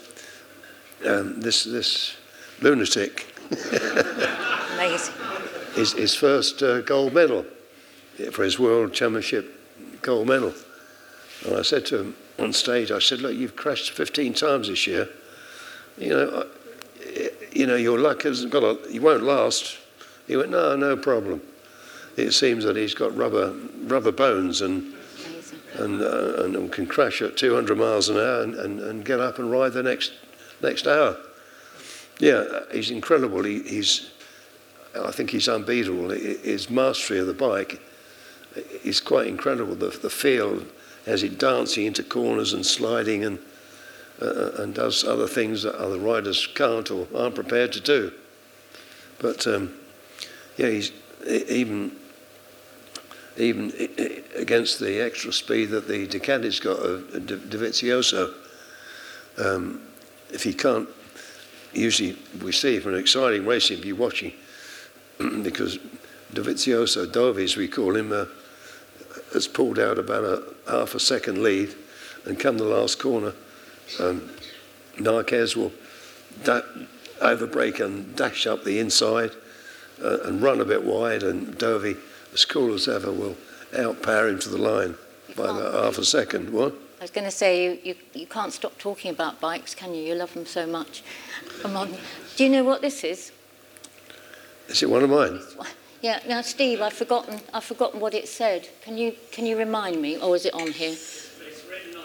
[1.07, 2.17] um, this this
[2.61, 3.35] lunatic.
[4.75, 5.15] Amazing.
[5.75, 7.45] His, his first uh, gold medal
[8.33, 9.61] for his World Championship
[10.03, 10.53] gold medal.
[11.47, 14.87] And I said to him on stage, I said, look, you've crashed 15 times this
[14.87, 15.09] year.
[15.99, 16.47] You know,
[17.53, 19.79] you know, your luck hasn't got a, you won't last.
[20.27, 21.41] He went, no, no problem.
[22.17, 24.95] It seems that he's got rubber, rubber bones and,
[25.79, 29.39] and, uh, and can crash at 200 miles an hour and, and, and get up
[29.39, 30.13] and ride the next,
[30.63, 31.17] next hour.
[32.19, 33.43] Yeah, he's incredible.
[33.45, 34.11] He, he's,
[34.95, 36.11] I think he's unbeatable.
[36.11, 37.81] His mastery of the bike
[38.85, 39.75] is quite incredible.
[39.75, 40.63] The, the feel
[41.07, 43.39] as he dancing into corners and sliding and,
[44.21, 48.13] uh, and does other things that other riders can't or aren't prepared to do.
[49.19, 49.75] But um,
[50.57, 50.93] yeah, he's
[51.27, 51.97] even
[53.37, 53.73] even
[54.37, 58.35] against the extra speed that the Ducati's got of Dovizioso.
[59.39, 59.81] Um,
[60.33, 60.89] if he can't,
[61.73, 64.33] usually we see from an exciting racing, if you're watching,
[65.19, 65.79] because
[66.33, 68.27] Dovizioso, Dovi we call him, uh,
[69.33, 71.75] has pulled out about a half a second lead
[72.25, 73.33] and come the last corner.
[73.99, 74.31] Um,
[74.99, 75.73] Marquez will
[76.45, 76.63] da-
[77.21, 79.33] overbrake and dash up the inside
[80.03, 81.97] uh, and run a bit wide, and Dovi,
[82.33, 83.37] as cool as ever, will
[83.73, 84.97] outpower him to the line
[85.37, 86.51] by about half a second.
[86.51, 86.75] What?
[87.01, 90.03] I was going to say, you, you, you can't stop talking about bikes, can you?
[90.03, 91.03] You love them so much.
[91.63, 91.97] Come on.
[92.37, 93.33] Do you know what this is?
[94.69, 95.41] Is it one of mine?
[96.03, 96.21] Yeah.
[96.29, 97.41] Now, Steve, I've forgotten.
[97.55, 98.69] I've forgotten what it said.
[98.83, 100.93] Can you can you remind me, or is it on here?
[100.93, 101.31] It's
[101.69, 102.05] written on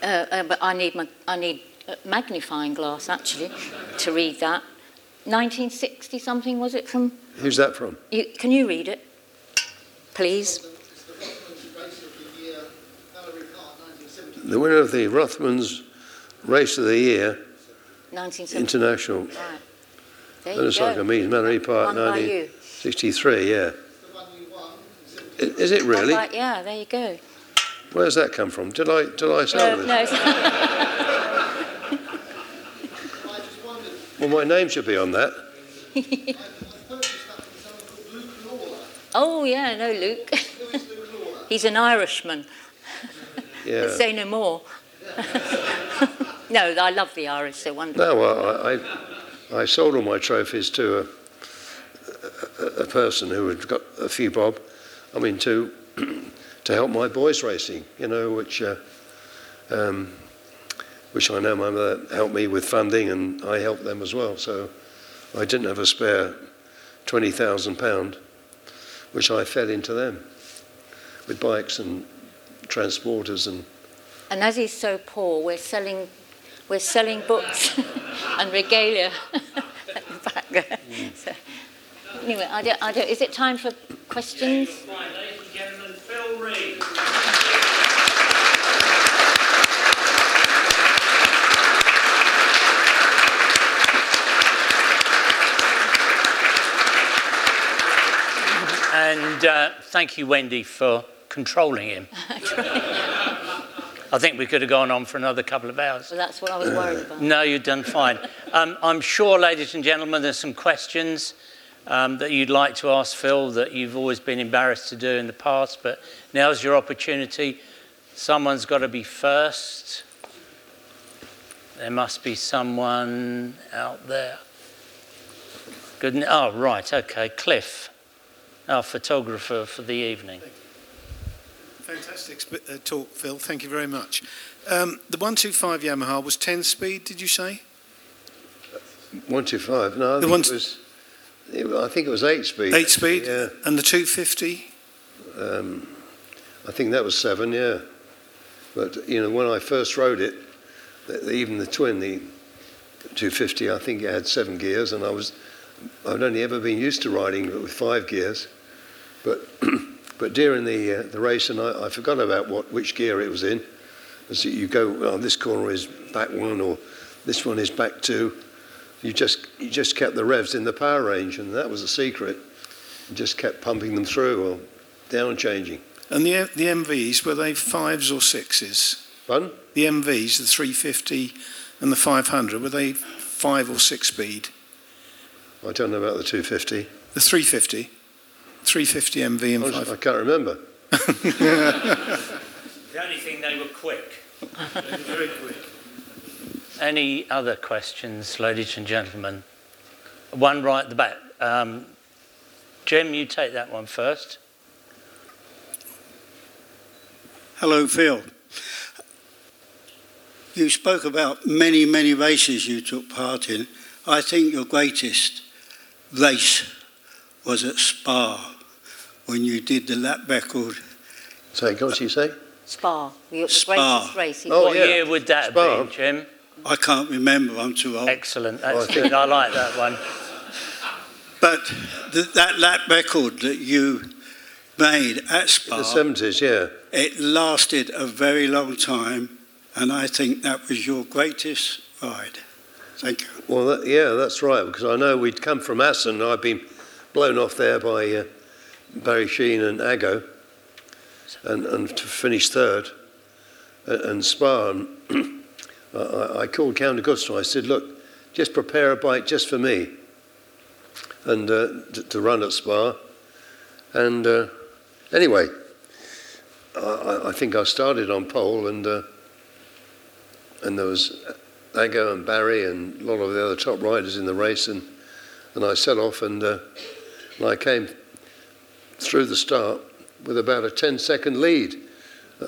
[0.00, 0.26] there.
[0.32, 3.50] Uh, uh, but I need my I need a magnifying glass actually
[3.98, 4.62] to read that.
[5.24, 7.12] 1960 something was it from?
[7.36, 7.98] Who's that from?
[8.10, 9.04] You, can you read it,
[10.14, 10.69] please?
[14.50, 15.82] The winner of the Rothmans
[16.44, 17.38] Race of the Year
[18.10, 18.58] 1970.
[18.58, 19.20] International.
[19.22, 19.36] Right.
[20.42, 20.86] There That you looks go.
[20.86, 21.04] like a
[21.60, 22.48] Park Won by you.
[22.50, 23.70] 1963, yeah.
[25.38, 26.14] I- Is it really?
[26.14, 27.16] Right, yeah, there you go.
[27.92, 28.70] Where's that come from?
[28.72, 29.86] Did I did I sell No, it?
[29.86, 30.06] no.
[34.18, 35.32] Well, my name should be on that.
[39.14, 40.34] oh, yeah, no, Luke.
[41.48, 42.46] He's an Irishman.
[43.70, 43.88] Yeah.
[43.88, 44.62] Say no more.
[46.50, 48.04] no, I love the Irish, they're wonderful.
[48.04, 48.80] No, well, I, I
[49.52, 54.30] I sold all my trophies to a, a, a person who had got a few
[54.30, 54.60] bob.
[55.14, 55.72] I mean, to
[56.64, 58.76] to help my boys racing, you know, which uh,
[59.70, 60.12] um,
[61.12, 64.36] which I know my mother helped me with funding, and I helped them as well.
[64.36, 64.70] So
[65.36, 66.36] I didn't have a spare
[67.06, 68.18] twenty thousand pound,
[69.12, 70.24] which I fed into them
[71.26, 72.04] with bikes and
[72.70, 73.64] transporters and
[74.30, 76.08] And as he's so poor, we're selling
[76.68, 77.76] we're selling books
[78.38, 80.78] and regalia at the back there.
[81.14, 81.32] So,
[82.22, 83.72] anyway, I don't, I don't, is it time for
[84.08, 84.68] questions?
[84.68, 86.80] Fine, ladies and gentlemen, Phil Read.
[98.92, 102.08] And uh, thank you, Wendy, for controlling him.
[104.12, 106.06] I think we could have gone on for another couple of hours.
[106.06, 107.22] So that's what I was worried about.
[107.22, 108.18] No, you've done fine.
[108.52, 111.32] Um, I'm sure, ladies and gentlemen, there's some questions
[111.86, 115.26] um, that you'd like to ask Phil that you've always been embarrassed to do in
[115.28, 116.00] the past, but
[116.34, 117.60] now's your opportunity.
[118.16, 120.02] Someone's got to be first.
[121.78, 124.38] There must be someone out there.
[126.00, 126.16] Good.
[126.16, 126.92] n- Oh, right.
[126.92, 127.28] Okay.
[127.30, 127.88] Cliff,
[128.68, 130.40] our photographer for the evening.
[131.94, 133.36] Fantastic sp- uh, talk, Phil.
[133.38, 134.22] Thank you very much.
[134.68, 137.62] Um, the 125 Yamaha was 10 speed, did you say?
[139.26, 139.96] 125.
[139.96, 140.78] No, I The think, ones-
[141.52, 142.74] it was, I think it was 8 speed.
[142.74, 143.22] 8 speed?
[143.26, 143.48] Yeah.
[143.64, 144.70] And the 250?
[145.36, 145.88] Um,
[146.68, 147.78] I think that was 7, yeah.
[148.76, 150.34] But, you know, when I first rode it,
[151.28, 152.18] even the twin, the
[153.16, 155.32] 250, I think it had 7 gears, and I was,
[156.06, 158.46] I'd only ever been used to riding it with 5 gears.
[159.24, 159.40] But,
[160.20, 163.30] but during the, uh, the race, and I, I forgot about what, which gear it
[163.30, 163.62] was in.
[164.28, 166.78] As you go, well, this corner is back one, or
[167.24, 168.36] this one is back two.
[169.02, 171.88] You just, you just kept the revs in the power range, and that was the
[171.88, 172.36] secret.
[173.08, 174.58] You just kept pumping them through or
[175.08, 175.80] down changing.
[176.10, 179.08] And the, the MVs, were they fives or sixes?
[179.26, 179.52] Fun?
[179.72, 181.32] The MVs, the 350
[181.80, 184.48] and the 500, were they 5 or 6 speed?
[185.66, 186.86] I don't know about the 250.
[187.14, 187.90] The 350?
[188.64, 189.88] 350 MV and I, 5.
[189.90, 190.58] I can't remember.
[192.92, 194.14] The only thing they were quick.
[194.40, 195.56] Very quick.
[196.80, 199.44] Any other questions, ladies and gentlemen?
[200.32, 201.16] One right at the back.
[201.40, 201.86] Um,
[202.86, 204.38] Jim, you take that one first.
[207.58, 208.22] Hello, Phil.
[210.54, 213.68] You spoke about many, many races you took part in.
[214.06, 215.42] I think your greatest
[216.12, 216.74] race
[217.44, 218.54] was at Spa
[219.26, 220.76] when you did the lap record.
[221.52, 222.30] Say, what did you say?
[222.64, 224.10] Spa, the, the Spa.
[224.14, 224.46] greatest race.
[224.50, 224.84] Oh, what yeah.
[224.84, 225.82] year would that have Spa.
[225.82, 226.26] been, Jim?
[226.64, 228.08] I can't remember, I'm too old.
[228.08, 228.60] Excellent.
[228.60, 229.12] That's oh, I good.
[229.12, 229.96] I like that one.
[231.40, 231.60] But
[232.12, 234.10] th- that lap record that you
[234.78, 235.78] made at Spa.
[235.78, 236.68] The 70s, yeah.
[236.92, 239.38] it lasted a very long time,
[239.74, 242.38] and I think that was your greatest ride.
[242.96, 243.28] Thank you.
[243.48, 246.20] Well, that, yeah, that's right, because I know we'd come from Assen.
[246.20, 246.60] I'd been
[247.12, 248.24] blown off there by uh,
[248.94, 250.22] Barry Sheene and Ago,
[251.44, 252.88] and, and to finish third
[253.86, 254.70] at, and Spa.
[254.70, 254.88] And
[255.94, 257.38] I, I- called Count Agusta.
[257.38, 257.84] I said, look,
[258.32, 259.88] just prepare a bike just for me
[261.24, 262.94] and uh, to, to run at Spa.
[263.92, 264.46] And uh,
[265.12, 265.46] anyway,
[266.76, 269.02] I- I, I think I started on pole, and uh,
[270.62, 271.24] and there was
[271.74, 274.82] Ago and Barry and a lot of the other top riders in the race, and,
[275.54, 276.58] and I set off and, uh,
[277.40, 277.88] and I came
[278.98, 279.80] through the start
[280.24, 281.74] with about a 10 second lead.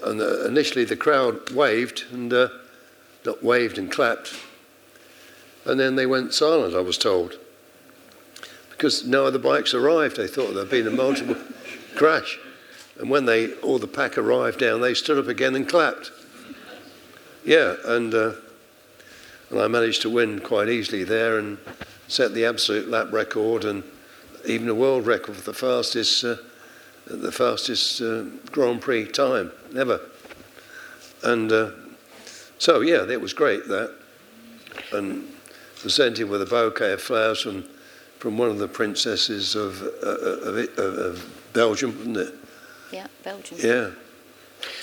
[0.05, 2.49] And uh, initially the crowd waved and uh,
[3.27, 4.35] not waved and clapped,
[5.65, 6.75] and then they went silent.
[6.75, 7.39] I was told
[8.71, 10.17] because no other bikes arrived.
[10.17, 11.37] They thought there'd been a multiple
[11.95, 12.39] crash,
[12.99, 16.11] and when they all the pack arrived down, they stood up again and clapped.
[17.45, 18.15] Yeah, and.
[18.15, 18.33] Uh,
[19.53, 21.59] and I managed to win quite easily there and
[22.09, 23.85] set the absolute lap record and
[24.47, 26.37] even a world record for the fastest, uh,
[27.07, 30.01] the fastest uh, Grand Prix time ever.
[31.23, 31.71] And uh,
[32.59, 33.95] so yeah, it was great that,
[34.93, 35.29] and
[35.77, 37.65] presented with a bouquet of flowers from
[38.19, 42.35] from one of the princesses of uh, of, it, of, of Belgium, wasn't it?
[42.93, 43.59] Yeah, Belgium.
[43.61, 43.91] Yeah.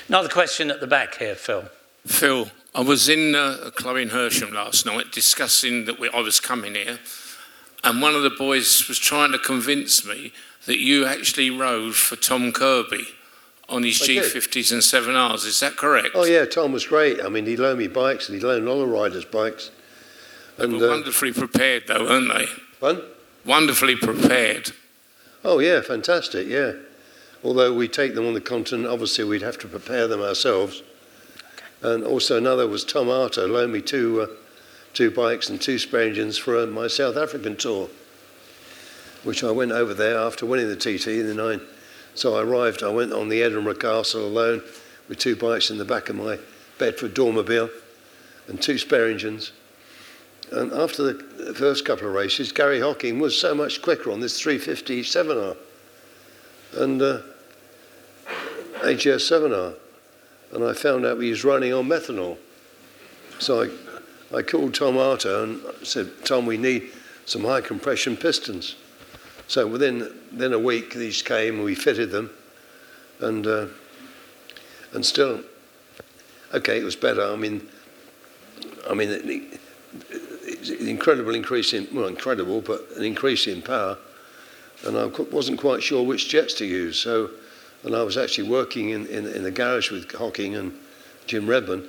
[0.08, 1.64] Another question at the back here, Phil.
[2.06, 6.20] Phil, I was in uh, a club in Hersham last night discussing that we, I
[6.20, 6.98] was coming here,
[7.84, 10.32] and one of the boys was trying to convince me
[10.66, 13.04] that you actually rode for Tom Kirby
[13.68, 14.24] on his I did.
[14.24, 15.46] G50s and 7Rs.
[15.46, 16.10] Is that correct?
[16.14, 17.20] Oh yeah, Tom was great.
[17.22, 19.70] I mean, he loaned me bikes and he loaned all the riders bikes.
[20.58, 22.46] They And were uh, wonderfully prepared, though, weren't they?
[22.78, 23.02] fun.
[23.46, 24.72] Wonderfully prepared.
[25.44, 26.46] Oh yeah, fantastic.
[26.46, 26.72] Yeah.
[27.42, 30.82] Although we take them on the continent, obviously we'd have to prepare them ourselves.
[31.80, 34.26] And also another was Tom Arter loaned me two, uh,
[34.94, 37.88] two bikes and two spare engines for uh, my South African tour,
[39.24, 41.60] which I went over there after winning the TT in the nine.
[42.14, 42.82] So I arrived.
[42.82, 44.62] I went on the Edinburgh Castle alone
[45.08, 46.38] with two bikes in the back of my
[46.78, 47.70] Bedford Dormobile,
[48.48, 49.52] and two spare engines.
[50.50, 54.40] And after the first couple of races, Gary Hocking was so much quicker on this
[54.40, 55.56] 350 7R
[56.78, 57.20] and uh,
[58.78, 59.74] AJS 7R.
[60.52, 62.38] And I found out he was running on methanol.
[63.38, 63.68] So I,
[64.34, 66.90] I called Tom Arter and said, Tom, we need
[67.26, 68.76] some high compression pistons.
[69.48, 69.98] So within,
[70.30, 72.30] within a week, these came, we fitted them,
[73.18, 73.66] and, uh,
[74.92, 75.40] and still,
[76.54, 77.24] okay, it was better.
[77.24, 77.66] I mean,
[78.88, 83.98] I mean, it, it, incredible increase in, well, incredible, but an increase in power.
[84.86, 86.98] And I wasn't quite sure which jets to use.
[86.98, 87.30] So,
[87.82, 90.78] and I was actually working in, in, in the garage with Hocking and
[91.26, 91.88] Jim Redman.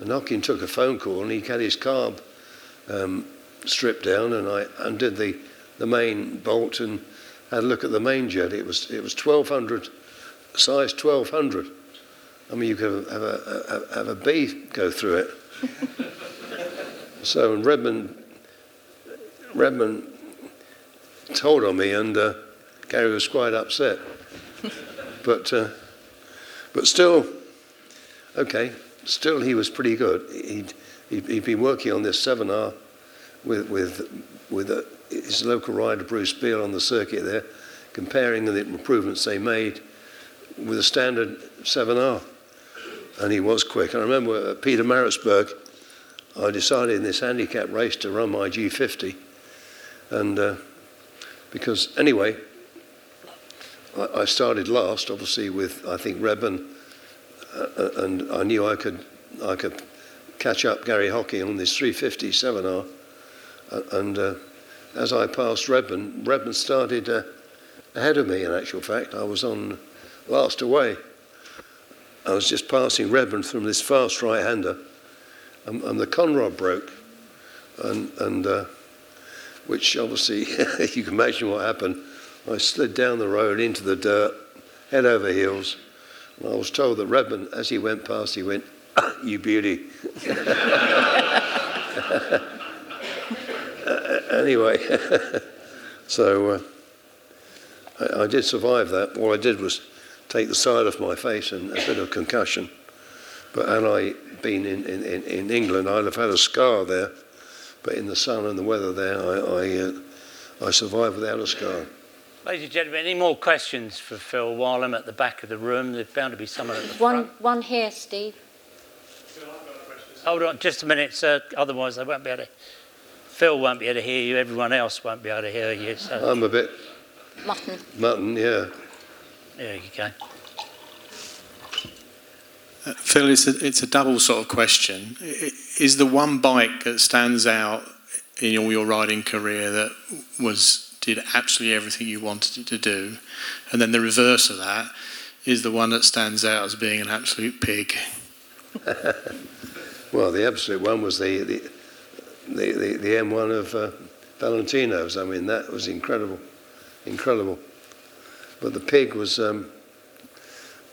[0.00, 2.20] And Hocking took a phone call and he had his carb
[2.88, 3.26] um,
[3.66, 5.36] stripped down and I undid the,
[5.78, 7.04] the main bolt and
[7.50, 8.52] had a look at the main jet.
[8.52, 9.88] It was, it was 1200,
[10.54, 11.66] size 1200.
[12.50, 15.30] I mean, you could have a, have a bee go through it.
[17.22, 18.16] so, and Redman,
[19.54, 20.06] Redman
[21.34, 22.34] told on me, and uh,
[22.88, 23.98] Gary was quite upset.
[25.24, 25.68] but, uh,
[26.72, 27.26] but still,
[28.36, 28.72] okay,
[29.04, 30.26] still he was pretty good.
[30.32, 30.74] He'd,
[31.08, 32.74] he'd, he'd been working on this 7R
[33.44, 37.44] with, with, with uh, his local rider, Bruce Beale, on the circuit there,
[37.92, 39.80] comparing the improvements they made
[40.58, 42.22] with a standard 7R.
[43.20, 43.94] And he was quick.
[43.94, 45.52] I remember at Pietermaritzburg,
[46.40, 49.16] I decided in this handicap race to run my G50.
[50.10, 50.54] And uh,
[51.50, 52.36] because, anyway,
[53.96, 56.58] I, I, started last, obviously, with, I think, uh, uh,
[57.54, 59.04] and I knew I could,
[59.44, 59.82] I could
[60.38, 62.86] catch up Gary Hocking on this 350 7R.
[63.92, 64.34] And uh,
[64.96, 67.22] as I passed Redman, Redman started uh,
[67.94, 69.14] ahead of me, in actual fact.
[69.14, 69.78] I was on
[70.28, 70.96] last away.
[72.26, 74.76] I was just passing Redman from this fast right hander,
[75.66, 76.92] and, and, the conrod broke.
[77.82, 78.64] And, and uh,
[79.66, 80.40] which obviously,
[80.94, 82.02] you can imagine what happened.
[82.50, 84.34] I slid down the road into the dirt,
[84.90, 85.76] head over heels.
[86.40, 88.64] And I was told that Redman, as he went past, he went,
[89.24, 89.84] You beauty.
[94.32, 94.78] anyway,
[96.06, 96.60] so uh,
[98.00, 99.16] I, I, did survive that.
[99.16, 99.80] All I did was
[100.28, 102.70] take the side off my face and a bit of concussion.
[103.52, 107.10] But had I been in, in, in England, I'd have had a scar there.
[107.82, 109.92] But in the sun and the weather there, I, I, uh,
[110.66, 111.86] I survived without a scar.
[112.46, 115.58] Ladies and gentlemen, any more questions for Phil while I'm at the back of the
[115.58, 115.92] room?
[115.92, 117.40] There's bound to be someone at the one, front.
[117.40, 118.34] One here, Steve.
[120.24, 121.42] Hold on just a minute, sir.
[121.54, 122.48] Otherwise, I won't be able to.
[123.28, 124.38] Phil won't be able to hear you.
[124.38, 125.96] Everyone else won't be able to hear you.
[125.96, 126.30] So.
[126.30, 126.70] I'm a bit.
[127.44, 127.78] Mutton.
[127.98, 128.66] Mutton, yeah.
[129.58, 130.08] There you go.
[132.86, 135.16] Uh, Phil, it's a, it's a double sort of question.
[135.20, 137.82] Is the one bike that stands out
[138.40, 139.90] in all your riding career that
[140.38, 143.18] was did absolutely everything you wanted it to do,
[143.72, 144.90] and then the reverse of that
[145.44, 147.96] is the one that stands out as being an absolute pig?
[150.12, 151.70] well, the absolute one was the, the
[152.48, 153.90] the, the, the M1 of uh,
[154.38, 155.16] Valentino's.
[155.16, 156.38] I mean, that was incredible,
[157.06, 157.58] incredible.
[158.60, 159.70] But the pig was um,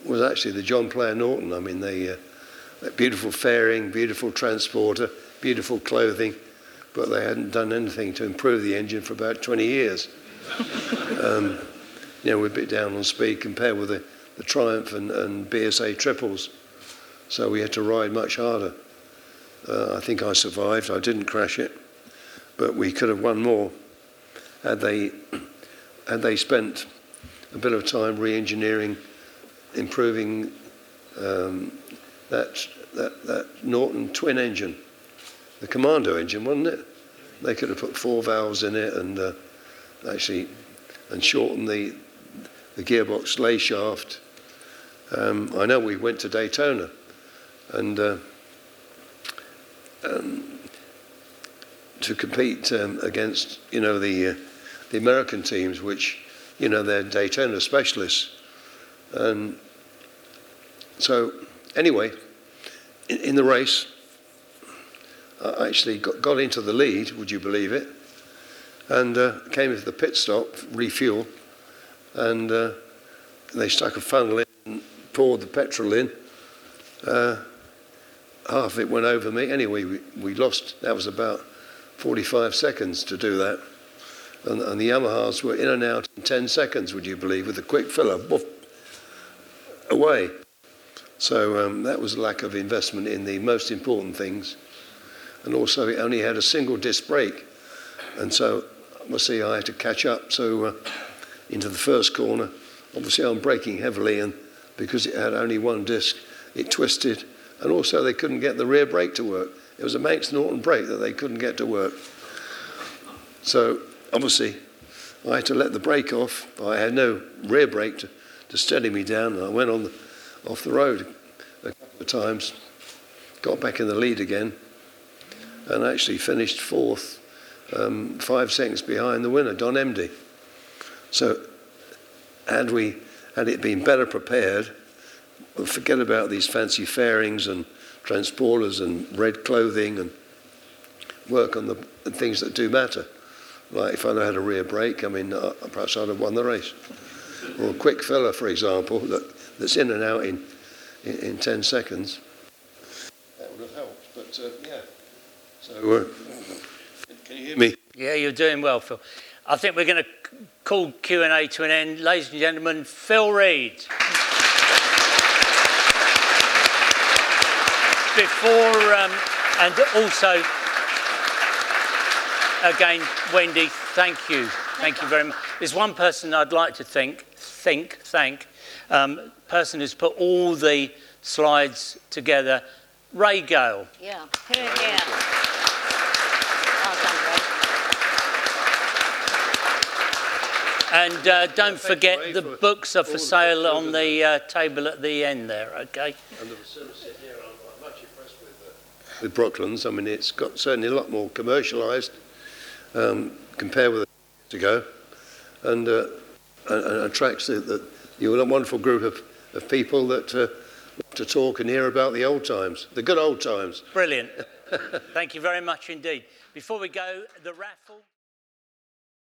[0.05, 1.53] was actually the John Player Norton.
[1.53, 2.17] I mean, they, uh,
[2.95, 5.09] beautiful fairing, beautiful transporter,
[5.41, 6.35] beautiful clothing,
[6.97, 10.07] but they hadn't done anything to improve the engine for about 20 years.
[11.23, 11.59] um,
[12.23, 14.03] you know, we're a bit down on speed compared with the,
[14.35, 16.49] the Triumph and, and BSA triples.
[17.29, 18.73] So we had to ride much harder.
[19.69, 20.89] Uh, I think I survived.
[20.89, 21.71] I didn't crash it,
[22.57, 23.71] but we could have won more
[24.63, 25.11] had they
[26.07, 26.87] had they spent
[27.53, 28.97] a bit of time re-engineering,
[29.75, 30.51] improving
[31.19, 31.71] um,
[32.29, 34.75] that, that that Norton twin engine,
[35.59, 36.85] the Commando engine, wasn't it?
[37.41, 39.34] They could have put four valves in it and uh,
[40.09, 40.47] actually
[41.09, 41.95] and shortened the
[42.75, 44.19] the gearbox lay shaft.
[45.15, 46.89] Um, I know we went to Daytona,
[47.73, 47.99] and.
[47.99, 48.17] Uh,
[50.03, 50.57] um,
[52.01, 54.35] to compete um, against, you know, the, uh,
[54.91, 56.19] the American teams, which,
[56.59, 58.29] you know, they're Daytona specialists.
[59.13, 59.57] And
[60.99, 61.31] so,
[61.75, 62.11] anyway,
[63.09, 63.88] in, in the race,
[65.43, 67.88] I actually got, got, into the lead, would you believe it?
[68.89, 71.27] And uh, came to the pit stop, refuel,
[72.14, 72.72] and uh,
[73.53, 74.81] they stuck a funnel in and
[75.14, 76.11] poured the petrol in.
[77.05, 77.38] Uh,
[78.49, 79.51] half of it went over me.
[79.51, 81.41] Anyway, we, we lost, that was about
[81.97, 83.61] 45 seconds to do that.
[84.45, 87.57] And, and, the Yamahas were in and out in 10 seconds, would you believe, with
[87.57, 88.43] a quick filler, woof,
[89.89, 90.30] away.
[91.18, 94.55] So um, that was lack of investment in the most important things,
[95.47, 97.45] and also it only had a single disc brake.
[98.17, 98.65] And so,
[98.99, 100.33] obviously, I had to catch up.
[100.33, 100.73] So, uh,
[101.49, 102.49] into the first corner,
[102.93, 104.33] obviously, I'm braking heavily, and
[104.75, 106.17] because it had only one disc,
[106.53, 107.23] it twisted.
[107.61, 109.51] And also, they couldn't get the rear brake to work.
[109.79, 111.93] It was a Manx Norton brake that they couldn't get to work.
[113.41, 113.79] So,
[114.11, 114.57] obviously,
[115.25, 116.45] I had to let the brake off.
[116.61, 118.09] I had no rear brake to,
[118.49, 119.37] to steady me down.
[119.37, 119.93] And I went on the,
[120.45, 121.15] off the road
[121.63, 122.51] a couple of times,
[123.41, 124.51] got back in the lead again,
[125.69, 127.19] and actually finished fourth,
[127.76, 130.10] um, five seconds behind the winner, Don Emde.
[131.11, 131.41] So,
[132.48, 132.98] had we
[133.35, 134.72] had it been better prepared,
[135.65, 137.65] forget about these fancy fairings and
[138.03, 140.11] transporters and red clothing and
[141.30, 141.76] work on the
[142.11, 143.06] things that do matter.
[143.72, 146.44] Like if I'd had a rear brake, I mean, uh, perhaps I'd have won the
[146.44, 146.73] race.
[147.60, 150.44] Or a quick filler, for example, that, that's in and out in,
[151.03, 152.19] in, in 10 seconds.
[153.38, 154.15] That would have helped.
[154.15, 154.81] But uh, yeah.
[155.68, 156.06] So, uh,
[157.26, 157.76] can you hear me?
[157.94, 159.02] Yeah, you're doing well, Phil.
[159.45, 160.10] I think we're going to
[160.64, 161.99] call Q&A to an end.
[161.99, 163.73] Ladies and gentlemen, Phil Read.
[168.15, 169.11] Before, um,
[169.60, 170.41] and also,
[172.64, 173.02] again,
[173.34, 174.45] Wendy, thank you.
[174.80, 175.35] Thank you very much.
[175.60, 178.48] There's one person I'd like to thank, think, thank,
[178.89, 182.64] um, person who's put all the slides together,
[183.14, 183.85] Ray Gale.
[184.02, 184.99] Yeah, here, here.
[186.88, 187.41] Well done, Ray.
[190.97, 195.23] And uh, don't forget the books are for sale on the uh, table at the
[195.23, 196.15] end there, okay?
[196.41, 199.85] And the facility here, I'm, I'm much impressed with, uh, with Brooklands.
[199.85, 202.09] I mean, it's got certainly a lot more commercialised
[202.95, 204.07] um, compared with
[204.49, 204.83] years ago,
[205.61, 206.07] and, uh,
[206.67, 207.87] and, and attracts the, the,
[208.17, 209.21] you're a wonderful group of,
[209.53, 213.19] of people that uh, love to talk and hear about the old times, the good
[213.19, 213.83] old times.
[213.93, 214.31] Brilliant.
[215.13, 216.25] Thank you very much indeed.
[216.55, 218.01] Before we go, the raffle.